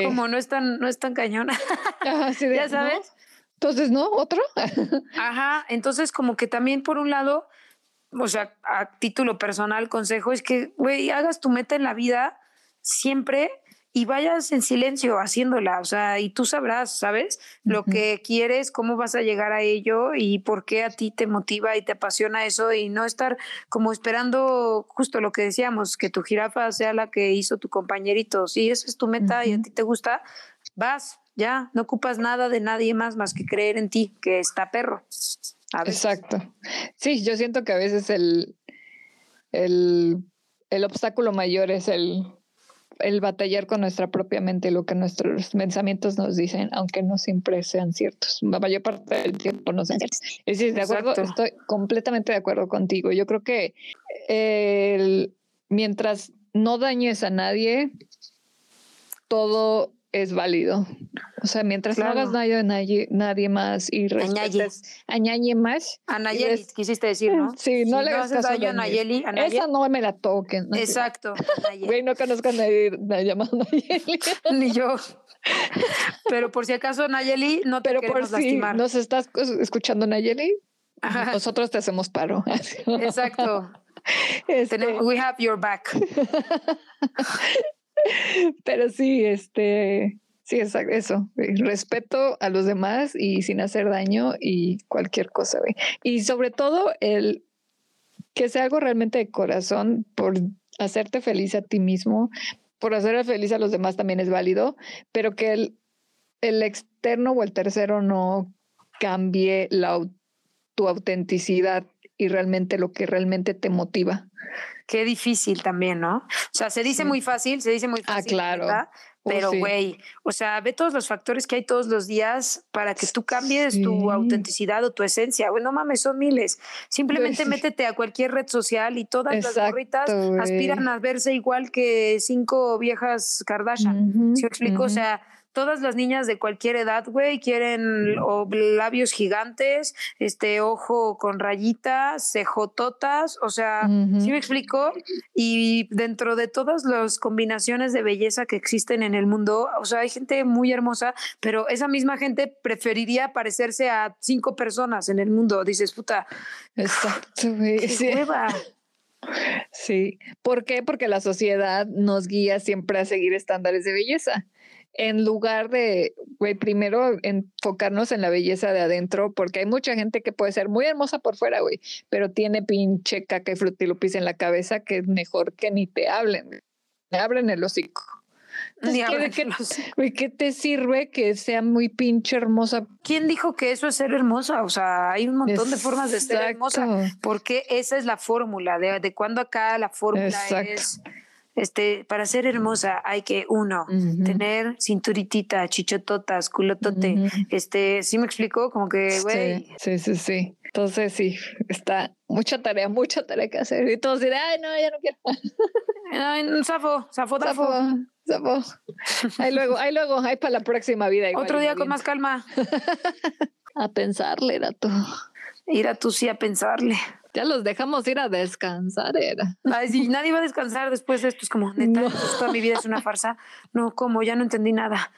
como 0.04 0.28
no 0.28 0.38
es 0.38 0.50
tan, 0.50 0.80
no 0.80 0.90
es 0.90 1.00
tan 1.00 1.14
cañona. 1.14 1.58
ya 2.42 2.68
sabes. 2.68 3.14
Entonces, 3.54 3.90
¿no? 3.90 4.06
¿Otro? 4.10 4.42
Ajá, 5.18 5.66
entonces 5.70 6.12
como 6.12 6.36
que 6.36 6.48
también 6.48 6.84
por 6.84 6.98
un 6.98 7.10
lado, 7.10 7.48
o 8.12 8.28
sea, 8.28 8.54
a 8.64 9.00
título 9.00 9.38
personal, 9.38 9.88
consejo 9.88 10.34
es 10.34 10.44
que, 10.44 10.74
güey, 10.76 11.10
hagas 11.10 11.40
tu 11.40 11.50
meta 11.50 11.78
en 11.78 11.84
la 11.84 11.94
vida 11.94 12.38
siempre 12.82 13.50
y 13.98 14.06
vayas 14.06 14.52
en 14.52 14.62
silencio 14.62 15.18
haciéndola, 15.18 15.80
o 15.80 15.84
sea, 15.84 16.20
y 16.20 16.30
tú 16.30 16.46
sabrás, 16.46 17.00
¿sabes? 17.00 17.40
Lo 17.64 17.84
que 17.84 18.22
quieres, 18.24 18.70
cómo 18.70 18.96
vas 18.96 19.16
a 19.16 19.24
llegar 19.24 19.54
a 19.54 19.64
ello 19.64 20.14
y 20.16 20.38
por 20.38 20.66
qué 20.66 20.84
a 20.84 20.92
ti 20.92 21.10
te 21.10 21.26
motiva 21.26 21.76
y 21.76 21.82
te 21.82 21.94
apasiona 21.94 22.46
eso 22.46 22.72
y 22.72 22.90
no 22.90 23.06
estar 23.06 23.38
como 23.70 23.92
esperando 23.92 24.86
justo 24.88 25.20
lo 25.20 25.32
que 25.32 25.42
decíamos, 25.42 25.98
que 25.98 26.12
tu 26.12 26.22
jirafa 26.22 26.72
sea 26.72 26.94
la 26.94 27.10
que 27.10 27.32
hizo 27.32 27.58
tu 27.58 27.70
compañerito. 27.70 28.48
Si 28.48 28.70
esa 28.70 28.86
es 28.86 28.98
tu 28.98 29.08
meta 29.08 29.44
y 29.48 29.54
a 29.54 29.62
ti 29.64 29.72
te 29.72 29.82
gusta, 29.82 30.22
vas, 30.76 31.20
ya, 31.36 31.72
no 31.74 31.82
ocupas 31.82 32.20
nada 32.20 32.50
de 32.50 32.60
nadie 32.60 32.94
más 32.94 33.16
más 33.16 33.34
que 33.34 33.48
creer 33.48 33.80
en 33.80 33.90
ti, 33.90 34.16
que 34.22 34.38
está 34.38 34.70
perro. 34.70 35.08
Exacto. 35.88 36.54
Sí, 36.98 37.24
yo 37.24 37.36
siento 37.36 37.64
que 37.64 37.74
a 37.74 37.78
veces 37.78 38.12
el, 38.12 38.56
el, 39.52 40.18
el 40.70 40.84
obstáculo 40.84 41.32
mayor 41.32 41.72
es 41.72 41.88
el, 41.88 42.37
el 43.00 43.22
batallar 43.22 43.66
con 43.68 43.82
nuestra 43.82 44.08
propia 44.08 44.42
mente, 44.42 44.72
lo 44.72 44.86
que 44.86 44.96
nuestros 44.96 45.52
pensamientos 45.52 46.18
nos 46.18 46.36
dicen, 46.36 46.70
aunque 46.72 47.04
no 47.04 47.18
siempre 47.18 47.64
sean 47.64 47.94
ciertos. 47.94 48.40
La 48.42 48.60
mayor 48.60 48.82
parte 48.82 49.16
del 49.16 49.38
tiempo 49.38 49.74
no 49.74 49.86
sean 49.86 50.00
ciertos. 50.00 50.20
Es 50.46 50.60
decir, 50.60 50.74
de 50.74 50.82
acuerdo, 50.82 51.14
estoy 51.22 51.54
completamente 51.66 52.32
de 52.32 52.38
acuerdo 52.38 52.68
contigo. 52.68 53.12
Yo 53.12 53.26
creo 53.26 53.44
que 53.44 53.74
el, 54.28 55.34
mientras 55.70 56.32
no 56.54 56.78
dañes 56.78 57.24
a 57.24 57.30
nadie, 57.30 57.92
todo 59.28 59.94
es 60.12 60.34
válido. 60.34 60.88
O 61.44 61.48
sea, 61.48 61.64
mientras 61.64 61.98
no 61.98 62.06
hagas 62.06 62.32
nadie, 62.32 62.64
nadie, 62.64 63.08
nadie 63.12 63.50
más 63.50 63.92
y 63.92 64.08
respetes 64.08 65.04
añañe 65.08 65.56
más. 65.56 66.02
A 66.08 66.20
Nayeli, 66.20 66.66
quisiste 66.76 67.08
decir, 67.08 67.34
¿no? 67.34 67.52
Sí, 67.58 67.86
no 67.86 68.02
le 68.02 68.12
hagas 68.12 68.32
daño 68.44 68.70
a 68.70 68.74
Nayeli, 68.74 69.24
Esa 69.36 69.68
no 69.68 69.88
me 69.90 70.02
la 70.02 70.14
toquen. 70.14 70.68
Exacto. 70.74 71.34
Güey, 71.80 72.04
no 72.04 72.16
conozco 72.16 72.50
a 72.50 72.54
nadie 72.54 72.92
llamado 73.26 73.58
Nayeli. 73.58 74.20
Ni 74.52 74.72
yo. 74.72 74.96
Pero 76.30 76.52
por 76.52 76.66
si 76.66 76.74
acaso, 76.74 77.08
Nayeli, 77.08 77.62
no 77.66 77.82
te 77.82 77.90
Pero 77.90 78.02
por 78.02 78.26
si 78.26 78.32
lastimar. 78.32 78.76
nos 78.76 78.96
estás 78.96 79.30
escuchando, 79.60 80.08
Nayeli, 80.08 80.58
nosotros 81.32 81.70
te 81.70 81.78
hacemos 81.78 82.10
paro. 82.10 82.44
Exacto. 83.02 83.72
Este... 84.48 84.78
we 85.02 85.18
have 85.18 85.36
your 85.38 85.60
back. 85.60 85.90
Pero 88.64 88.90
sí, 88.90 89.26
este, 89.26 90.20
sí, 90.44 90.60
exacto, 90.60 90.94
eso, 90.94 91.30
respeto 91.36 92.38
a 92.40 92.50
los 92.50 92.66
demás 92.66 93.14
y 93.16 93.42
sin 93.42 93.62
hacer 93.62 93.90
daño 93.90 94.34
y 94.40 94.80
cualquier 94.88 95.32
cosa, 95.32 95.60
güey. 95.60 95.76
Y 96.04 96.22
sobre 96.22 96.52
todo 96.52 96.92
el 97.00 97.44
que 98.34 98.50
sea 98.50 98.64
algo 98.64 98.80
realmente 98.80 99.18
de 99.18 99.32
corazón 99.32 100.06
por 100.16 100.36
hacerte 100.80 101.22
feliz 101.22 101.56
a 101.56 101.62
ti 101.62 101.80
mismo, 101.80 102.30
por 102.80 102.94
hacer 102.94 103.26
feliz 103.26 103.52
a 103.52 103.60
los 103.60 103.72
demás 103.72 103.96
también 103.96 104.20
es 104.20 104.30
válido, 104.30 104.78
pero 105.12 105.36
que 105.36 105.54
el, 105.54 105.78
el 106.42 106.62
externo 106.62 107.32
o 107.32 107.44
el 107.44 107.52
tercero 107.52 108.02
no 108.02 108.54
cambie 109.00 109.68
la, 109.72 110.08
tu 110.76 110.88
autenticidad 110.88 111.86
y 112.18 112.28
realmente 112.28 112.78
lo 112.78 112.92
que 112.92 113.06
realmente 113.06 113.54
te 113.54 113.70
motiva. 113.70 114.28
Qué 114.88 115.04
difícil 115.04 115.62
también, 115.62 116.00
¿no? 116.00 116.18
O 116.18 116.54
sea, 116.54 116.70
se 116.70 116.82
dice 116.82 117.04
muy 117.06 117.22
fácil, 117.22 117.62
se 117.62 117.72
dice 117.72 117.88
muy 117.88 118.02
ah, 118.08 118.16
fácil. 118.16 118.40
Ah, 118.40 118.56
claro. 118.56 118.90
Pero, 119.28 119.52
güey, 119.52 119.98
o 120.24 120.32
sea, 120.32 120.60
ve 120.62 120.72
todos 120.72 120.94
los 120.94 121.08
factores 121.08 121.48
que 121.48 121.58
hay 121.58 121.66
todos 121.66 121.88
los 121.88 122.08
días 122.08 122.64
para 122.72 122.96
que 122.96 123.06
tú 123.08 123.26
cambies 123.26 123.82
tu 123.82 124.10
autenticidad 124.10 124.84
o 124.86 124.92
tu 124.92 125.04
esencia. 125.04 125.50
Güey, 125.50 125.62
no 125.64 125.72
mames, 125.72 126.02
son 126.02 126.18
miles. 126.18 126.60
Simplemente 126.90 127.46
métete 127.46 127.86
a 127.86 127.94
cualquier 127.94 128.32
red 128.32 128.48
social 128.48 128.98
y 128.98 129.06
todas 129.06 129.44
las 129.44 129.56
gorritas 129.56 130.10
aspiran 130.40 130.88
a 130.88 131.00
verse 131.00 131.34
igual 131.34 131.72
que 131.72 132.18
cinco 132.20 132.78
viejas 132.78 133.44
Kardashian. 133.46 134.34
¿Sí 134.36 134.44
me 134.44 134.48
explico? 134.48 134.84
O 134.84 134.90
sea, 134.90 135.22
todas 135.58 135.82
las 135.82 135.96
niñas 135.96 136.28
de 136.28 136.38
cualquier 136.38 136.76
edad, 136.76 137.04
güey, 137.08 137.40
quieren 137.40 138.20
o 138.20 138.48
labios 138.52 139.12
gigantes, 139.12 139.96
este 140.20 140.62
ojo 140.62 141.18
con 141.18 141.40
rayitas, 141.40 142.32
cejototas, 142.32 143.40
o 143.42 143.50
sea, 143.50 143.82
¿sí 144.20 144.30
me 144.30 144.38
explico? 144.38 144.94
Y 145.34 145.88
dentro 145.90 146.36
de 146.36 146.48
todas 146.48 146.84
las 146.84 147.18
combinaciones 147.18 147.92
de 147.92 148.04
belleza 148.04 148.46
que 148.46 148.56
existen 148.56 149.02
en 149.02 149.16
el 149.16 149.26
mundo, 149.26 149.68
o 149.82 149.86
sea, 149.86 150.02
hay 150.02 150.10
gente 150.10 150.44
muy 150.44 150.72
hermosa, 150.72 151.16
pero 151.40 151.68
esa 151.70 151.88
misma 151.88 152.18
gente 152.18 152.56
preferiría 152.62 153.34
parecerse 153.34 153.90
a 153.90 154.16
cinco 154.20 154.56
personas 154.56 155.10
en 155.10 155.18
el 155.18 155.32
mundo. 155.32 155.64
Dices, 155.64 155.92
puta, 155.92 156.28
exacto, 156.76 157.52
güey. 157.56 157.80
Sí. 157.88 158.10
Sí, 159.72 160.20
¿por 160.44 160.66
qué? 160.66 160.84
Porque 160.84 161.08
la 161.08 161.20
sociedad 161.20 161.88
nos 161.88 162.28
guía 162.28 162.60
siempre 162.60 163.00
a 163.00 163.06
seguir 163.06 163.34
estándares 163.34 163.84
de 163.86 163.94
belleza 163.94 164.46
en 164.98 165.24
lugar 165.24 165.70
de, 165.70 166.14
güey, 166.40 166.56
primero 166.56 167.18
enfocarnos 167.22 168.12
en 168.12 168.22
la 168.22 168.30
belleza 168.30 168.74
de 168.74 168.82
adentro, 168.82 169.32
porque 169.32 169.60
hay 169.60 169.66
mucha 169.66 169.96
gente 169.96 170.22
que 170.22 170.34
puede 170.34 170.52
ser 170.52 170.70
muy 170.70 170.86
hermosa 170.86 171.20
por 171.20 171.38
fuera, 171.38 171.62
güey, 171.62 171.80
pero 172.10 172.32
tiene 172.32 172.64
pinche 172.64 173.26
caca 173.26 173.52
y 173.52 173.56
frutilupis 173.56 174.16
en 174.16 174.26
la 174.26 174.34
cabeza 174.34 174.82
que 174.82 174.98
es 174.98 175.08
mejor 175.08 175.54
que 175.54 175.72
ni 175.72 175.88
te 175.88 176.10
hablen, 176.10 176.62
me 177.12 177.18
abren 177.20 177.50
el 177.50 177.64
hocico. 177.64 178.02
¿qué, 178.82 180.14
¿Qué 180.14 180.30
te 180.30 180.52
sirve 180.52 181.10
que 181.10 181.36
sea 181.36 181.62
muy 181.62 181.90
pinche 181.90 182.36
hermosa? 182.36 182.88
¿Quién 183.04 183.28
dijo 183.28 183.56
que 183.56 183.72
eso 183.72 183.88
es 183.88 183.96
ser 183.96 184.14
hermosa? 184.14 184.64
O 184.64 184.70
sea, 184.70 185.12
hay 185.12 185.28
un 185.28 185.38
montón 185.38 185.70
de 185.70 185.78
formas 185.78 186.12
de 186.12 186.20
ser 186.20 186.42
hermosa, 186.42 187.12
porque 187.22 187.66
esa 187.70 187.98
es 187.98 188.06
la 188.06 188.18
fórmula, 188.18 188.80
de, 188.80 189.00
de 189.00 189.14
cuando 189.14 189.42
acá 189.42 189.78
la 189.78 189.90
fórmula 189.90 190.40
es 190.62 191.02
este, 191.58 192.06
para 192.06 192.28
ser 192.28 192.46
hermosa 192.46 193.02
hay 193.04 193.24
que, 193.24 193.46
uno, 193.50 193.88
tener 194.24 194.76
cinturitita, 194.80 195.68
chichototas, 195.68 196.50
culotote. 196.52 197.32
Este, 197.50 198.04
¿sí 198.04 198.20
me 198.20 198.28
explicó? 198.28 198.70
Como 198.70 198.88
que, 198.88 199.20
güey. 199.22 199.66
Sí, 199.80 199.98
sí, 199.98 200.16
sí, 200.16 200.56
Entonces, 200.66 201.14
sí, 201.14 201.36
está 201.68 202.16
mucha 202.28 202.62
tarea, 202.62 202.90
mucha 202.90 203.26
tarea 203.26 203.50
que 203.50 203.58
hacer. 203.58 203.90
Y 203.90 203.98
todos 203.98 204.20
dirán, 204.20 204.40
ay, 204.52 204.62
no, 204.62 204.68
ya 204.80 204.92
no 204.92 204.98
quiero. 205.00 205.18
ay, 206.12 206.64
zafo, 206.64 207.08
zafo, 207.12 207.40
zafo. 207.40 207.68
Zafo. 208.28 208.64
Ahí 209.40 209.52
luego, 209.52 209.78
ahí 209.78 209.92
luego, 209.92 210.20
ahí 210.20 210.38
para 210.38 210.52
la 210.52 210.60
próxima 210.60 211.10
vida. 211.10 211.28
Otro 211.36 211.60
día 211.60 211.74
con 211.74 211.88
más 211.88 212.04
calma. 212.04 212.46
a 213.76 213.88
pensarle, 213.90 214.58
era 214.58 214.74
todo. 214.74 215.06
Ir 215.66 215.88
a 215.88 215.96
tú 215.96 216.12
sí 216.12 216.30
a 216.30 216.36
pensarle. 216.36 216.98
Ya 217.38 217.46
los 217.46 217.64
dejamos 217.64 218.08
ir 218.08 218.18
a 218.18 218.30
descansar, 218.30 219.16
era. 219.16 219.58
Ay, 219.64 219.90
sí, 219.90 220.08
nadie 220.08 220.32
va 220.32 220.40
a 220.40 220.42
descansar 220.42 220.90
después 220.90 221.22
de 221.22 221.28
esto. 221.28 221.42
Es 221.44 221.50
como, 221.50 221.72
neta, 221.76 222.02
toda 222.40 222.52
mi 222.52 222.62
vida 222.62 222.80
es 222.80 222.86
una 222.86 223.00
farsa. 223.00 223.38
No, 223.74 223.94
como, 223.94 224.24
ya 224.24 224.36
no 224.36 224.42
entendí 224.42 224.74
nada. 224.74 225.12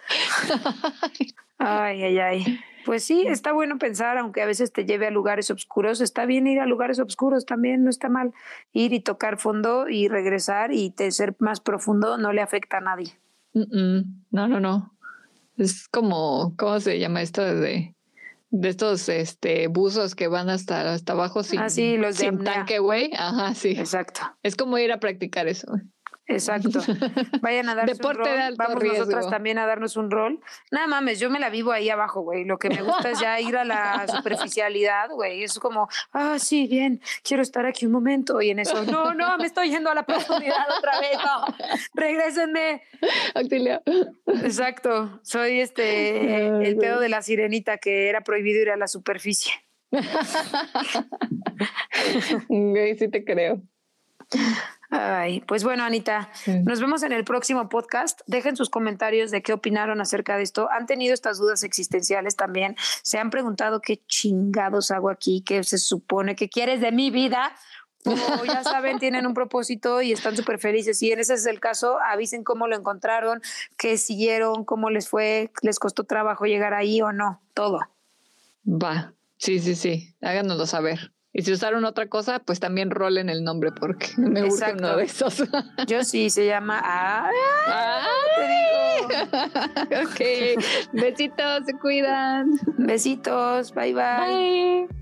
Ay, 1.57 2.03
ay, 2.03 2.19
ay. 2.19 2.59
Pues 2.85 3.05
sí, 3.05 3.25
está 3.25 3.53
bueno 3.53 3.77
pensar, 3.77 4.17
aunque 4.17 4.41
a 4.41 4.45
veces 4.45 4.73
te 4.73 4.83
lleve 4.83 5.07
a 5.07 5.11
lugares 5.11 5.49
oscuros, 5.49 6.01
está 6.01 6.25
bien 6.25 6.45
ir 6.45 6.59
a 6.59 6.65
lugares 6.65 6.99
oscuros 6.99 7.45
también, 7.45 7.85
no 7.85 7.89
está 7.89 8.09
mal. 8.09 8.33
Ir 8.73 8.91
y 8.91 8.99
tocar 8.99 9.37
fondo 9.37 9.87
y 9.87 10.09
regresar 10.09 10.73
y 10.73 10.93
ser 11.11 11.37
más 11.39 11.61
profundo 11.61 12.17
no 12.17 12.33
le 12.33 12.41
afecta 12.41 12.79
a 12.79 12.81
nadie. 12.81 13.17
No, 13.53 14.49
no, 14.49 14.59
no. 14.59 14.93
Es 15.55 15.87
como, 15.87 16.53
¿cómo 16.57 16.81
se 16.81 16.99
llama 16.99 17.21
esto 17.21 17.41
de 17.41 17.95
de 18.51 18.69
estos 18.69 19.09
este 19.09 19.67
buzos 19.67 20.15
que 20.15 20.27
van 20.27 20.49
hasta 20.49 20.93
hasta 20.93 21.13
abajo 21.13 21.43
sin, 21.43 21.59
ah, 21.59 21.69
sí, 21.69 21.97
los 21.97 22.15
sin 22.15 22.43
tanque, 22.43 22.79
güey. 22.79 23.11
Ajá, 23.17 23.53
sí. 23.53 23.71
Exacto. 23.71 24.21
Es 24.43 24.55
como 24.55 24.77
ir 24.77 24.91
a 24.91 24.99
practicar 24.99 25.47
eso. 25.47 25.67
Exacto. 26.29 26.79
Vayan 27.41 27.67
a 27.69 27.75
darnos 27.75 27.99
un 27.99 28.13
rol. 28.13 28.55
Vamos 28.55 28.83
nosotras 28.83 29.29
también 29.29 29.57
a 29.57 29.65
darnos 29.65 29.97
un 29.97 30.11
rol. 30.11 30.39
Nada 30.71 30.87
mames, 30.87 31.19
yo 31.19 31.29
me 31.29 31.39
la 31.39 31.49
vivo 31.49 31.71
ahí 31.71 31.89
abajo, 31.89 32.21
güey. 32.21 32.45
Lo 32.45 32.59
que 32.59 32.69
me 32.69 32.83
gusta 32.83 33.09
es 33.09 33.19
ya 33.19 33.39
ir 33.39 33.57
a 33.57 33.65
la 33.65 34.05
superficialidad, 34.15 35.09
güey. 35.09 35.43
Es 35.43 35.59
como, 35.59 35.89
ah, 36.13 36.37
sí, 36.37 36.67
bien, 36.67 37.01
quiero 37.23 37.41
estar 37.41 37.65
aquí 37.65 37.87
un 37.87 37.91
momento. 37.91 38.41
Y 38.41 38.51
en 38.51 38.59
eso, 38.59 38.85
no, 38.85 39.15
no, 39.15 39.37
me 39.37 39.47
estoy 39.47 39.71
yendo 39.71 39.89
a 39.89 39.95
la 39.95 40.03
profundidad 40.03 40.67
otra 40.77 40.99
vez. 40.99 41.17
No, 41.17 41.45
regrésenme. 41.95 42.83
Auxilio. 43.33 43.81
Exacto. 44.27 45.19
Soy 45.23 45.61
este, 45.61 46.47
el 46.47 46.77
pedo 46.77 46.99
de 46.99 47.09
la 47.09 47.23
sirenita 47.23 47.77
que 47.77 48.07
era 48.07 48.21
prohibido 48.21 48.61
ir 48.61 48.69
a 48.69 48.77
la 48.77 48.87
superficie. 48.87 49.51
Güey, 52.47 52.97
sí 52.97 53.09
te 53.09 53.25
creo. 53.25 53.61
Ay, 54.91 55.41
pues 55.41 55.63
bueno, 55.63 55.83
Anita, 55.83 56.31
nos 56.63 56.81
vemos 56.81 57.03
en 57.03 57.11
el 57.11 57.23
próximo 57.23 57.69
podcast. 57.69 58.21
Dejen 58.25 58.55
sus 58.55 58.71
comentarios 58.71 59.29
de 59.29 59.43
qué 59.43 59.53
opinaron 59.53 60.01
acerca 60.01 60.35
de 60.35 60.41
esto. 60.41 60.67
¿Han 60.71 60.87
tenido 60.87 61.13
estas 61.13 61.37
dudas 61.37 61.61
existenciales 61.63 62.35
también? 62.35 62.75
¿Se 63.03 63.19
han 63.19 63.29
preguntado 63.29 63.81
qué 63.81 64.01
chingados 64.07 64.89
hago 64.89 65.11
aquí? 65.11 65.43
¿Qué 65.45 65.63
se 65.63 65.77
supone 65.77 66.35
que 66.35 66.49
quieres 66.49 66.81
de 66.81 66.91
mi 66.91 67.11
vida? 67.11 67.55
O 68.05 68.45
ya 68.45 68.63
saben, 68.63 68.97
tienen 68.99 69.27
un 69.27 69.35
propósito 69.35 70.01
y 70.01 70.11
están 70.11 70.35
súper 70.35 70.57
felices. 70.57 70.99
Y 71.03 71.11
en 71.11 71.19
ese 71.19 71.35
es 71.35 71.45
el 71.45 71.59
caso, 71.59 71.99
avisen 71.99 72.43
cómo 72.43 72.67
lo 72.67 72.75
encontraron, 72.75 73.41
qué 73.77 73.95
siguieron, 73.99 74.65
cómo 74.65 74.89
les 74.89 75.07
fue, 75.07 75.51
les 75.61 75.77
costó 75.77 76.05
trabajo 76.05 76.45
llegar 76.45 76.73
ahí 76.73 76.99
o 77.03 77.11
no, 77.11 77.43
todo. 77.53 77.79
Va, 78.65 79.13
sí, 79.37 79.59
sí, 79.59 79.75
sí, 79.75 80.15
háganoslo 80.21 80.65
saber. 80.65 81.11
Y 81.31 81.43
si 81.43 81.51
usaron 81.51 81.85
otra 81.85 82.07
cosa, 82.07 82.39
pues 82.39 82.59
también 82.59 82.89
rolen 82.89 83.29
el 83.29 83.43
nombre 83.43 83.71
porque 83.71 84.07
me 84.17 84.41
gusta 84.41 84.73
uno 84.73 84.97
de 84.97 85.03
esos. 85.03 85.43
Yo 85.87 86.03
sí, 86.03 86.29
se 86.29 86.45
llama 86.45 86.81
ah, 86.83 87.29
te 88.35 88.41
digo. 88.47 90.03
ok. 90.09 90.91
Besitos, 90.93 91.65
se 91.65 91.73
cuidan. 91.73 92.59
Besitos, 92.77 93.73
bye. 93.73 93.93
bye. 93.93 94.87
bye. 94.87 94.98